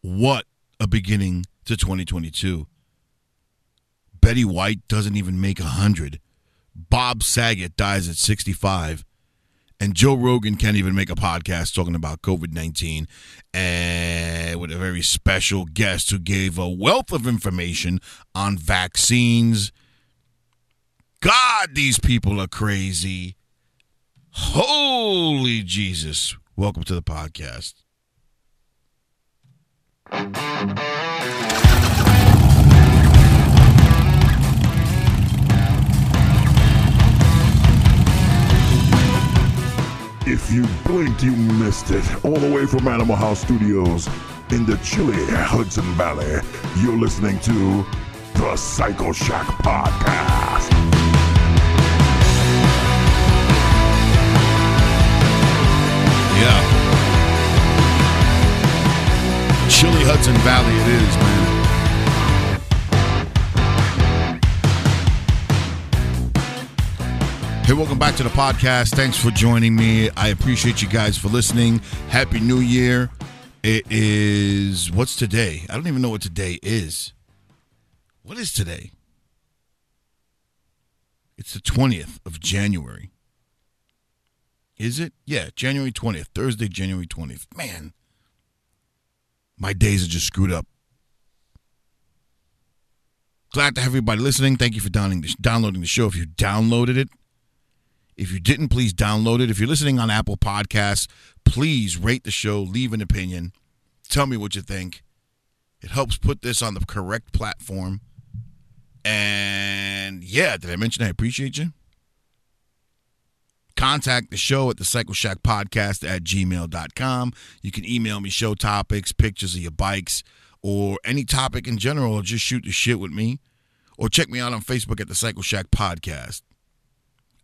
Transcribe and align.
What 0.00 0.44
a 0.78 0.86
beginning 0.86 1.44
to 1.64 1.76
2022. 1.76 2.66
Betty 4.20 4.44
White 4.44 4.86
doesn't 4.86 5.16
even 5.16 5.40
make 5.40 5.58
a 5.58 5.64
100. 5.64 6.20
Bob 6.74 7.22
Saget 7.24 7.76
dies 7.76 8.08
at 8.08 8.16
65. 8.16 9.04
And 9.80 9.94
Joe 9.94 10.14
Rogan 10.14 10.56
can't 10.56 10.76
even 10.76 10.94
make 10.94 11.10
a 11.10 11.14
podcast 11.14 11.74
talking 11.74 11.94
about 11.94 12.22
COVID 12.22 12.52
19 12.52 13.06
and 13.54 14.60
with 14.60 14.72
a 14.72 14.76
very 14.76 15.02
special 15.02 15.66
guest 15.66 16.10
who 16.10 16.18
gave 16.18 16.58
a 16.58 16.68
wealth 16.68 17.12
of 17.12 17.26
information 17.26 18.00
on 18.34 18.56
vaccines. 18.56 19.72
God, 21.20 21.74
these 21.74 21.98
people 21.98 22.40
are 22.40 22.48
crazy. 22.48 23.36
Holy 24.30 25.62
Jesus. 25.62 26.36
Welcome 26.56 26.82
to 26.84 26.94
the 26.94 27.02
podcast. 27.02 27.74
If 40.30 40.52
you 40.52 40.66
blinked, 40.84 41.22
you 41.22 41.32
missed 41.32 41.90
it. 41.90 42.04
All 42.24 42.36
the 42.36 42.50
way 42.50 42.66
from 42.66 42.88
Animal 42.88 43.16
House 43.16 43.40
Studios 43.40 44.08
in 44.50 44.64
the 44.64 44.78
chilly 44.78 45.24
Hudson 45.28 45.84
Valley, 45.94 46.40
you're 46.82 46.96
listening 46.96 47.38
to 47.40 47.84
the 48.34 48.56
Cycle 48.56 49.12
Shack 49.12 49.46
Podcast. 49.62 50.70
Yeah. 56.40 56.77
Chilly 59.68 60.02
Hudson 60.04 60.34
Valley 60.38 60.74
it 60.74 60.88
is, 60.88 61.16
man. 61.16 61.58
Hey, 67.64 67.74
welcome 67.74 67.98
back 67.98 68.16
to 68.16 68.22
the 68.22 68.30
podcast. 68.30 68.94
Thanks 68.94 69.18
for 69.18 69.30
joining 69.30 69.76
me. 69.76 70.08
I 70.16 70.28
appreciate 70.28 70.80
you 70.80 70.88
guys 70.88 71.18
for 71.18 71.28
listening. 71.28 71.80
Happy 72.08 72.40
New 72.40 72.60
Year. 72.60 73.10
It 73.62 73.84
is, 73.90 74.90
what's 74.90 75.14
today? 75.14 75.66
I 75.68 75.74
don't 75.74 75.86
even 75.86 76.00
know 76.00 76.08
what 76.08 76.22
today 76.22 76.58
is. 76.62 77.12
What 78.22 78.38
is 78.38 78.54
today? 78.54 78.92
It's 81.36 81.52
the 81.52 81.60
20th 81.60 82.20
of 82.24 82.40
January. 82.40 83.10
Is 84.78 84.98
it? 84.98 85.12
Yeah, 85.26 85.50
January 85.54 85.92
20th. 85.92 86.28
Thursday, 86.34 86.68
January 86.68 87.06
20th. 87.06 87.46
Man, 87.54 87.92
my 89.58 89.72
days 89.72 90.04
are 90.04 90.08
just 90.08 90.26
screwed 90.26 90.52
up. 90.52 90.66
Glad 93.52 93.74
to 93.74 93.80
have 93.80 93.90
everybody 93.90 94.20
listening. 94.20 94.56
Thank 94.56 94.74
you 94.74 94.80
for 94.80 94.90
downloading 94.90 95.80
the, 95.80 95.86
show. 95.86 96.06
If 96.06 96.16
you 96.16 96.26
downloaded 96.26 96.96
it, 96.96 97.08
if 98.16 98.30
you 98.30 98.40
didn't, 98.40 98.68
please 98.68 98.92
download 98.92 99.40
it. 99.40 99.50
If 99.50 99.58
you're 99.58 99.68
listening 99.68 99.98
on 99.98 100.10
Apple 100.10 100.36
Podcasts, 100.36 101.08
please 101.44 101.96
rate 101.96 102.24
the 102.24 102.30
show, 102.30 102.60
leave 102.60 102.92
an 102.92 103.00
opinion, 103.00 103.52
tell 104.08 104.26
me 104.26 104.36
what 104.36 104.54
you 104.54 104.60
think. 104.60 105.02
It 105.80 105.90
helps 105.90 106.18
put 106.18 106.42
this 106.42 106.60
on 106.60 106.74
the 106.74 106.84
correct 106.84 107.32
platform. 107.32 108.00
And 109.04 110.22
yeah, 110.22 110.56
did 110.56 110.70
I 110.70 110.76
mention 110.76 111.04
I 111.04 111.08
appreciate 111.08 111.56
you? 111.56 111.72
Contact 113.78 114.32
the 114.32 114.36
show 114.36 114.70
at 114.70 114.76
the 114.76 114.84
Cycle 114.84 115.14
Shack 115.14 115.44
Podcast 115.44 116.02
at 116.02 116.24
gmail.com. 116.24 117.32
You 117.62 117.70
can 117.70 117.88
email 117.88 118.18
me 118.20 118.28
show 118.28 118.56
topics, 118.56 119.12
pictures 119.12 119.54
of 119.54 119.60
your 119.60 119.70
bikes, 119.70 120.24
or 120.60 120.98
any 121.04 121.24
topic 121.24 121.68
in 121.68 121.78
general, 121.78 122.14
or 122.14 122.22
just 122.22 122.44
shoot 122.44 122.64
the 122.64 122.72
shit 122.72 122.98
with 122.98 123.12
me. 123.12 123.38
Or 123.96 124.08
check 124.08 124.30
me 124.30 124.40
out 124.40 124.52
on 124.52 124.62
Facebook 124.62 125.00
at 125.00 125.06
the 125.06 125.14
Cycle 125.14 125.42
Shack 125.42 125.70
Podcast. 125.70 126.42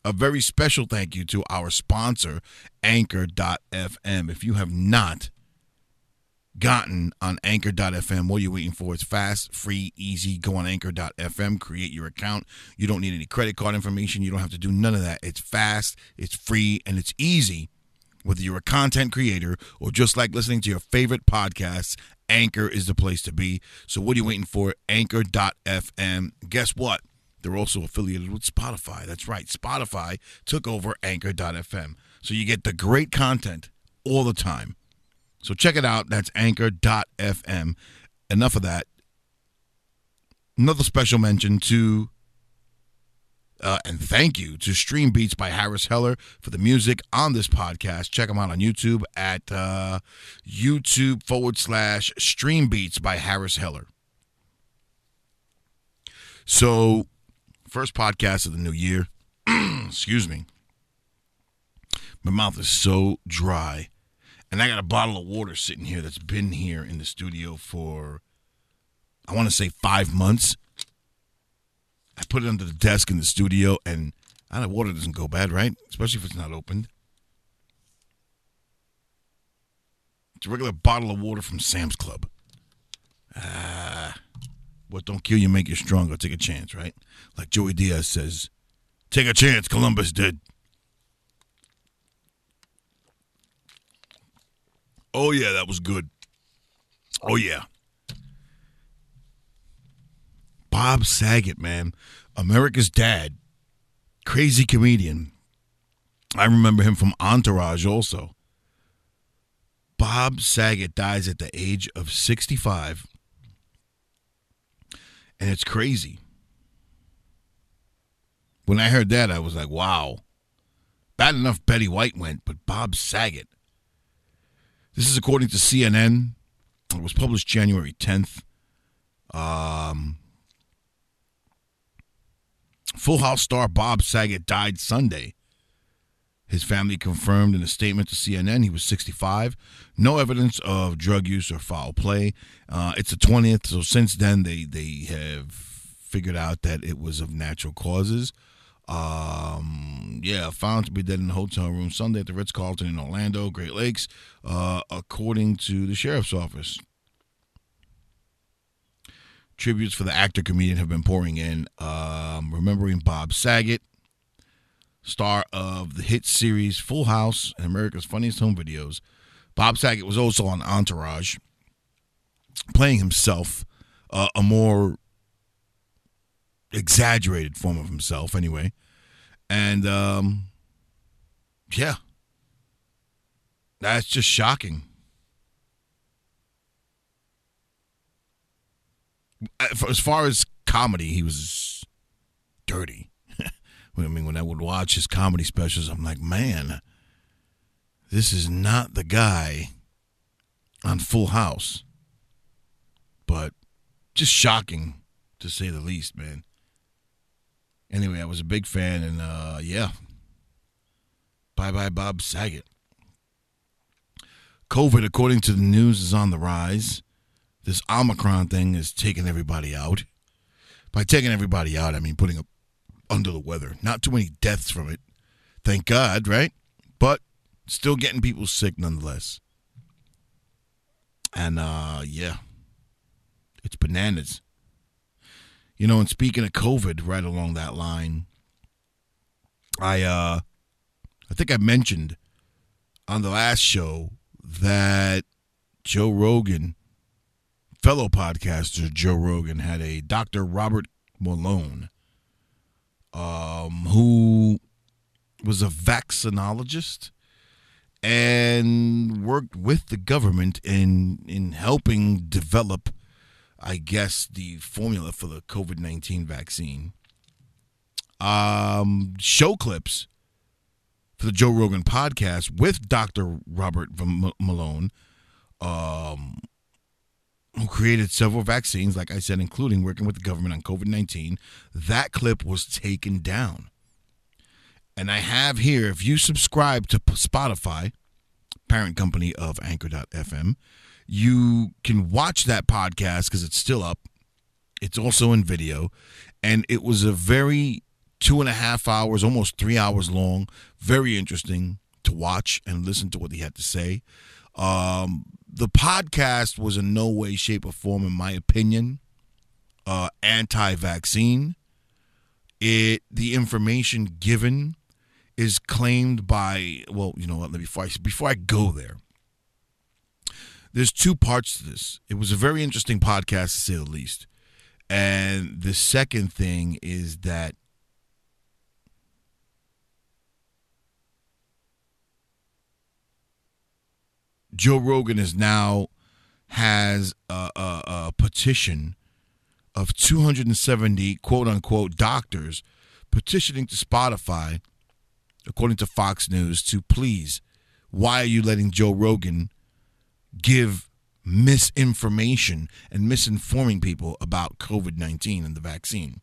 A 0.04 0.12
very 0.12 0.40
special 0.40 0.86
thank 0.90 1.14
you 1.14 1.24
to 1.26 1.44
our 1.48 1.70
sponsor, 1.70 2.40
Anchor.fm. 2.82 4.28
If 4.28 4.42
you 4.42 4.54
have 4.54 4.72
not 4.72 5.30
gotten 6.58 7.12
on 7.20 7.38
Anchor.fm, 7.42 8.28
what 8.28 8.36
are 8.36 8.42
you 8.42 8.50
waiting 8.50 8.72
for? 8.72 8.94
It's 8.94 9.02
fast, 9.02 9.54
free, 9.54 9.92
easy. 9.96 10.38
Go 10.38 10.56
on 10.56 10.66
Anchor.fm, 10.66 11.60
create 11.60 11.90
your 11.90 12.06
account. 12.06 12.46
You 12.76 12.86
don't 12.86 13.00
need 13.00 13.14
any 13.14 13.26
credit 13.26 13.56
card 13.56 13.74
information. 13.74 14.22
You 14.22 14.30
don't 14.30 14.40
have 14.40 14.50
to 14.50 14.58
do 14.58 14.70
none 14.70 14.94
of 14.94 15.02
that. 15.02 15.20
It's 15.22 15.40
fast, 15.40 15.98
it's 16.16 16.36
free, 16.36 16.80
and 16.86 16.98
it's 16.98 17.12
easy. 17.18 17.68
Whether 18.22 18.40
you're 18.40 18.56
a 18.56 18.62
content 18.62 19.12
creator 19.12 19.56
or 19.78 19.90
just 19.90 20.16
like 20.16 20.34
listening 20.34 20.62
to 20.62 20.70
your 20.70 20.80
favorite 20.80 21.26
podcasts, 21.26 21.96
Anchor 22.28 22.66
is 22.66 22.86
the 22.86 22.94
place 22.94 23.20
to 23.22 23.32
be. 23.32 23.60
So 23.86 24.00
what 24.00 24.16
are 24.16 24.20
you 24.20 24.24
waiting 24.24 24.46
for? 24.46 24.74
Anchor.fm. 24.88 26.30
Guess 26.48 26.74
what? 26.74 27.02
They're 27.42 27.56
also 27.56 27.84
affiliated 27.84 28.32
with 28.32 28.42
Spotify. 28.42 29.04
That's 29.04 29.28
right. 29.28 29.44
Spotify 29.46 30.18
took 30.46 30.66
over 30.66 30.94
Anchor.fm. 31.02 31.96
So 32.22 32.32
you 32.32 32.46
get 32.46 32.64
the 32.64 32.72
great 32.72 33.12
content 33.12 33.68
all 34.06 34.24
the 34.24 34.32
time. 34.32 34.76
So 35.44 35.52
check 35.52 35.76
it 35.76 35.84
out. 35.84 36.08
That's 36.08 36.30
Anchor.fm. 36.34 37.74
Enough 38.30 38.56
of 38.56 38.62
that. 38.62 38.86
Another 40.56 40.82
special 40.82 41.18
mention 41.18 41.58
to 41.58 42.08
uh, 43.60 43.78
and 43.84 44.00
thank 44.00 44.38
you 44.38 44.56
to 44.56 44.72
Stream 44.72 45.10
Beats 45.10 45.34
by 45.34 45.50
Harris 45.50 45.86
Heller 45.86 46.16
for 46.40 46.48
the 46.48 46.56
music 46.56 47.00
on 47.12 47.34
this 47.34 47.46
podcast. 47.46 48.10
Check 48.10 48.28
them 48.28 48.38
out 48.38 48.50
on 48.50 48.58
YouTube 48.58 49.02
at 49.16 49.42
uh, 49.52 49.98
YouTube 50.48 51.22
forward 51.22 51.58
slash 51.58 52.10
Stream 52.18 52.68
Beats 52.68 52.98
by 52.98 53.16
Harris 53.16 53.58
Heller. 53.58 53.86
So, 56.46 57.06
first 57.68 57.94
podcast 57.94 58.46
of 58.46 58.52
the 58.52 58.58
new 58.58 58.72
year. 58.72 59.08
Excuse 59.86 60.26
me. 60.26 60.46
My 62.22 62.30
mouth 62.30 62.58
is 62.58 62.68
so 62.70 63.18
dry. 63.26 63.88
And 64.54 64.62
I 64.62 64.68
got 64.68 64.78
a 64.78 64.84
bottle 64.84 65.16
of 65.16 65.26
water 65.26 65.56
sitting 65.56 65.86
here 65.86 66.00
that's 66.00 66.16
been 66.16 66.52
here 66.52 66.84
in 66.84 66.98
the 66.98 67.04
studio 67.04 67.56
for, 67.56 68.22
I 69.26 69.34
want 69.34 69.48
to 69.48 69.52
say 69.52 69.68
five 69.68 70.14
months. 70.14 70.54
I 72.16 72.22
put 72.28 72.44
it 72.44 72.48
under 72.48 72.62
the 72.62 72.72
desk 72.72 73.10
in 73.10 73.16
the 73.16 73.24
studio, 73.24 73.78
and 73.84 74.12
I 74.52 74.60
know 74.60 74.68
water 74.68 74.92
doesn't 74.92 75.16
go 75.16 75.26
bad, 75.26 75.50
right? 75.50 75.72
Especially 75.88 76.20
if 76.20 76.26
it's 76.26 76.36
not 76.36 76.52
opened. 76.52 76.86
It's 80.36 80.46
a 80.46 80.50
regular 80.50 80.70
bottle 80.70 81.10
of 81.10 81.18
water 81.18 81.42
from 81.42 81.58
Sam's 81.58 81.96
Club. 81.96 82.28
Ah, 83.34 84.14
what 84.88 85.04
don't 85.04 85.24
kill 85.24 85.38
you 85.38 85.48
make 85.48 85.68
you 85.68 85.74
stronger. 85.74 86.16
Take 86.16 86.32
a 86.32 86.36
chance, 86.36 86.76
right? 86.76 86.94
Like 87.36 87.50
Joey 87.50 87.72
Diaz 87.72 88.06
says, 88.06 88.50
take 89.10 89.26
a 89.26 89.34
chance. 89.34 89.66
Columbus 89.66 90.12
did. 90.12 90.38
Oh 95.14 95.30
yeah, 95.30 95.52
that 95.52 95.68
was 95.68 95.78
good. 95.78 96.10
Oh 97.22 97.36
yeah. 97.36 97.62
Bob 100.70 101.06
Saget, 101.06 101.58
man. 101.58 101.92
America's 102.36 102.90
dad. 102.90 103.36
Crazy 104.26 104.64
comedian. 104.64 105.30
I 106.36 106.46
remember 106.46 106.82
him 106.82 106.96
from 106.96 107.14
Entourage 107.20 107.86
also. 107.86 108.34
Bob 109.96 110.40
Saget 110.40 110.96
dies 110.96 111.28
at 111.28 111.38
the 111.38 111.48
age 111.54 111.88
of 111.94 112.10
65. 112.10 113.06
And 115.38 115.50
it's 115.50 115.62
crazy. 115.62 116.18
When 118.66 118.80
I 118.80 118.88
heard 118.88 119.10
that, 119.10 119.30
I 119.30 119.38
was 119.38 119.54
like, 119.54 119.68
wow. 119.68 120.18
Bad 121.16 121.36
enough 121.36 121.64
Betty 121.64 121.86
White 121.86 122.16
went, 122.16 122.42
but 122.44 122.66
Bob 122.66 122.96
Saget. 122.96 123.46
This 124.94 125.08
is 125.08 125.16
according 125.16 125.48
to 125.48 125.56
CNN. 125.56 126.34
It 126.94 127.02
was 127.02 127.12
published 127.12 127.48
January 127.48 127.92
10th. 127.94 128.42
Um, 129.32 130.18
Full 132.96 133.18
House 133.18 133.42
star 133.42 133.66
Bob 133.66 134.02
Saget 134.02 134.46
died 134.46 134.78
Sunday. 134.78 135.34
His 136.46 136.62
family 136.62 136.96
confirmed 136.96 137.56
in 137.56 137.62
a 137.62 137.66
statement 137.66 138.08
to 138.10 138.14
CNN 138.14 138.62
he 138.62 138.70
was 138.70 138.84
65. 138.84 139.56
No 139.96 140.18
evidence 140.18 140.60
of 140.60 140.96
drug 140.96 141.26
use 141.26 141.50
or 141.50 141.58
foul 141.58 141.92
play. 141.92 142.32
Uh, 142.68 142.92
it's 142.96 143.10
the 143.10 143.16
20th, 143.16 143.66
so 143.66 143.80
since 143.80 144.14
then 144.14 144.44
they 144.44 144.64
they 144.64 145.06
have 145.08 145.50
figured 145.50 146.36
out 146.36 146.62
that 146.62 146.84
it 146.84 147.00
was 147.00 147.20
of 147.20 147.32
natural 147.32 147.72
causes. 147.72 148.32
Um, 148.88 150.20
yeah, 150.22 150.50
found 150.50 150.86
to 150.86 150.92
be 150.92 151.02
dead 151.02 151.20
in 151.20 151.30
a 151.30 151.34
hotel 151.34 151.68
room 151.70 151.90
Sunday 151.90 152.20
at 152.20 152.26
the 152.26 152.34
Ritz 152.34 152.52
Carlton 152.52 152.86
in 152.88 152.98
Orlando, 152.98 153.50
Grande 153.50 153.72
Lakes, 153.72 154.08
uh, 154.44 154.82
according 154.90 155.56
to 155.56 155.86
the 155.86 155.94
sheriff's 155.94 156.32
office. 156.32 156.78
Tributes 159.56 159.94
for 159.94 160.04
the 160.04 160.12
actor 160.14 160.42
comedian 160.42 160.78
have 160.78 160.88
been 160.88 161.02
pouring 161.02 161.36
in, 161.36 161.66
um, 161.78 162.52
remembering 162.52 162.98
Bob 162.98 163.32
Saget, 163.32 163.82
star 165.02 165.44
of 165.52 165.96
the 165.96 166.02
hit 166.02 166.26
series 166.26 166.78
Full 166.78 167.04
House 167.04 167.54
and 167.56 167.66
America's 167.66 168.04
Funniest 168.04 168.40
Home 168.40 168.56
Videos. 168.56 169.00
Bob 169.54 169.78
Saget 169.78 170.04
was 170.06 170.18
also 170.18 170.46
on 170.46 170.60
Entourage. 170.62 171.36
playing 172.74 172.98
himself, 172.98 173.64
uh, 174.10 174.28
a 174.34 174.42
more 174.42 174.96
exaggerated 176.74 177.56
form 177.56 177.78
of 177.78 177.88
himself, 177.88 178.34
anyway. 178.34 178.72
And 179.48 179.86
um, 179.86 180.44
yeah, 181.72 181.96
that's 183.80 184.06
just 184.06 184.28
shocking. 184.28 184.82
As 189.88 189.98
far 189.98 190.26
as 190.26 190.44
comedy, 190.66 191.12
he 191.12 191.22
was 191.22 191.84
dirty. 192.66 193.10
I 193.38 193.50
mean, 194.08 194.24
when 194.24 194.36
I 194.36 194.42
would 194.42 194.60
watch 194.60 194.94
his 194.94 195.06
comedy 195.06 195.44
specials, 195.44 195.88
I'm 195.88 196.02
like, 196.02 196.20
man, 196.20 196.80
this 198.10 198.32
is 198.32 198.48
not 198.48 198.94
the 198.94 199.04
guy 199.04 199.68
on 200.84 200.98
Full 200.98 201.28
House. 201.28 201.84
But 203.26 203.52
just 204.14 204.32
shocking, 204.32 204.94
to 205.40 205.48
say 205.48 205.68
the 205.68 205.80
least, 205.80 206.16
man. 206.16 206.44
Anyway, 207.94 208.20
I 208.20 208.24
was 208.24 208.40
a 208.40 208.44
big 208.44 208.66
fan, 208.66 209.04
and 209.04 209.20
uh, 209.20 209.58
yeah. 209.62 209.90
Bye 211.54 211.70
bye, 211.70 211.90
Bob 211.90 212.20
Saget. 212.20 212.64
COVID, 214.68 215.04
according 215.04 215.40
to 215.42 215.52
the 215.52 215.62
news, 215.62 216.02
is 216.02 216.12
on 216.12 216.30
the 216.30 216.38
rise. 216.38 217.04
This 217.62 217.80
Omicron 217.88 218.48
thing 218.48 218.74
is 218.74 218.92
taking 218.92 219.28
everybody 219.28 219.76
out. 219.76 220.02
By 220.90 221.04
taking 221.04 221.30
everybody 221.30 221.78
out, 221.78 221.94
I 221.94 222.00
mean 222.00 222.16
putting 222.16 222.36
up 222.36 222.46
under 223.08 223.30
the 223.30 223.38
weather. 223.38 223.76
Not 223.80 224.02
too 224.02 224.10
many 224.10 224.30
deaths 224.40 224.72
from 224.72 224.90
it. 224.90 224.98
Thank 225.64 225.84
God, 225.84 226.26
right? 226.26 226.52
But 226.98 227.20
still 227.68 227.94
getting 227.94 228.20
people 228.20 228.48
sick 228.48 228.74
nonetheless. 228.76 229.38
And 231.32 231.60
uh 231.60 232.02
yeah. 232.04 232.38
It's 233.62 233.76
bananas. 233.76 234.42
You 235.76 235.86
know, 235.86 235.98
and 235.98 236.08
speaking 236.08 236.44
of 236.44 236.52
COVID, 236.52 237.00
right 237.04 237.24
along 237.24 237.54
that 237.54 237.74
line, 237.74 238.26
I 239.80 240.02
uh 240.02 240.40
I 241.30 241.34
think 241.34 241.50
I 241.50 241.56
mentioned 241.56 242.16
on 243.08 243.22
the 243.22 243.30
last 243.30 243.58
show 243.60 244.10
that 244.42 245.24
Joe 245.82 246.10
Rogan, 246.10 246.74
fellow 247.82 248.08
podcaster 248.08 248.92
Joe 248.92 249.14
Rogan, 249.14 249.58
had 249.58 249.80
a 249.82 250.00
Dr. 250.00 250.44
Robert 250.44 250.86
Malone, 251.18 251.90
um, 253.12 253.86
who 253.88 254.60
was 255.44 255.60
a 255.60 255.66
vaccinologist 255.66 257.10
and 258.02 259.24
worked 259.24 259.56
with 259.56 259.86
the 259.86 259.96
government 259.96 260.60
in 260.62 261.24
in 261.26 261.52
helping 261.52 262.18
develop, 262.28 262.90
I 263.64 263.78
guess, 263.78 264.28
the 264.30 264.58
formula 264.58 265.10
for 265.10 265.26
the 265.26 265.40
COVID 265.42 265.78
nineteen 265.78 266.26
vaccine. 266.26 266.92
Um, 268.20 269.14
show 269.18 269.56
clips 269.56 270.06
for 271.16 271.26
the 271.26 271.32
Joe 271.32 271.50
Rogan 271.50 271.82
podcast 271.82 272.60
with 272.60 272.88
Dr. 272.88 273.38
Robert 273.46 273.88
M- 273.98 274.32
Malone, 274.40 274.90
um, 275.60 276.38
who 277.56 277.66
created 277.66 278.10
several 278.10 278.42
vaccines, 278.42 278.96
like 278.96 279.10
I 279.10 279.18
said, 279.18 279.40
including 279.40 279.82
working 279.82 280.06
with 280.06 280.16
the 280.16 280.20
government 280.20 280.54
on 280.54 280.62
COVID 280.62 280.86
19. 280.86 281.38
That 281.74 282.12
clip 282.12 282.44
was 282.44 282.66
taken 282.66 283.20
down. 283.20 283.70
And 284.96 285.10
I 285.10 285.18
have 285.18 285.58
here, 285.58 285.88
if 285.88 286.04
you 286.04 286.18
subscribe 286.18 286.86
to 286.88 286.98
Spotify, 287.00 287.92
parent 288.68 288.96
company 288.96 289.34
of 289.34 289.58
Anchor.fm, 289.62 290.54
you 291.06 291.70
can 291.82 292.10
watch 292.10 292.44
that 292.44 292.66
podcast 292.66 293.26
because 293.26 293.44
it's 293.44 293.58
still 293.58 293.82
up. 293.82 293.98
It's 294.80 294.98
also 294.98 295.32
in 295.32 295.44
video. 295.44 295.90
And 296.42 296.66
it 296.68 296.82
was 296.82 297.04
a 297.04 297.12
very 297.12 297.82
two 298.20 298.40
and 298.40 298.48
a 298.48 298.52
half 298.52 298.88
hours, 298.88 299.24
almost 299.24 299.56
three 299.56 299.78
hours 299.78 300.10
long. 300.10 300.48
Very 300.78 301.18
interesting 301.18 301.78
to 302.04 302.12
watch 302.12 302.60
and 302.66 302.84
listen 302.84 303.10
to 303.10 303.18
what 303.18 303.32
he 303.32 303.38
had 303.38 303.54
to 303.54 303.62
say. 303.62 304.02
Um, 304.54 305.24
the 305.50 305.68
podcast 305.68 306.58
was 306.58 306.76
in 306.76 306.92
no 306.94 307.08
way, 307.08 307.36
shape, 307.36 307.64
or 307.64 307.72
form, 307.72 308.04
in 308.04 308.12
my 308.12 308.32
opinion, 308.32 308.98
uh, 309.86 310.08
anti-vaccine. 310.22 311.56
It 312.60 313.02
the 313.10 313.34
information 313.34 314.16
given 314.18 314.76
is 315.36 315.58
claimed 315.58 316.26
by 316.26 316.84
well, 316.90 317.12
you 317.16 317.26
know 317.26 317.36
what? 317.36 317.50
Let 317.50 317.58
me 317.58 317.64
before 317.64 317.84
I, 317.84 317.88
before 318.00 318.28
I 318.28 318.34
go 318.34 318.70
there. 318.70 318.96
There's 320.74 320.92
two 320.92 321.14
parts 321.14 321.58
to 321.58 321.70
this. 321.70 322.00
It 322.08 322.14
was 322.14 322.32
a 322.32 322.36
very 322.36 322.64
interesting 322.64 322.98
podcast 322.98 323.52
to 323.52 323.60
say 323.60 323.74
the 323.76 323.84
least. 323.84 324.26
And 324.90 325.62
the 325.62 325.72
second 325.72 326.32
thing 326.32 326.80
is 326.82 327.18
that 327.18 327.54
Joe 334.52 334.78
Rogan 334.78 335.20
is 335.20 335.32
now 335.32 335.86
has 336.48 337.14
a, 337.30 337.50
a, 337.54 337.82
a 337.86 338.12
petition 338.18 338.96
of 339.76 339.94
270 339.94 341.16
quote 341.16 341.46
unquote 341.46 341.94
doctors 341.94 342.64
petitioning 343.12 343.66
to 343.68 343.76
Spotify, 343.76 344.60
according 345.46 345.76
to 345.76 345.86
Fox 345.86 346.28
News, 346.28 346.64
to 346.64 346.82
please, 346.82 347.40
why 347.92 348.20
are 348.22 348.26
you 348.26 348.42
letting 348.42 348.72
Joe 348.72 348.92
Rogan 348.92 349.50
give 350.40 350.88
misinformation 351.24 352.68
and 352.90 353.10
misinforming 353.10 353.82
people 353.82 354.16
about 354.20 354.58
COVID 354.58 354.98
19 354.98 355.44
and 355.44 355.56
the 355.56 355.60
vaccine? 355.60 356.20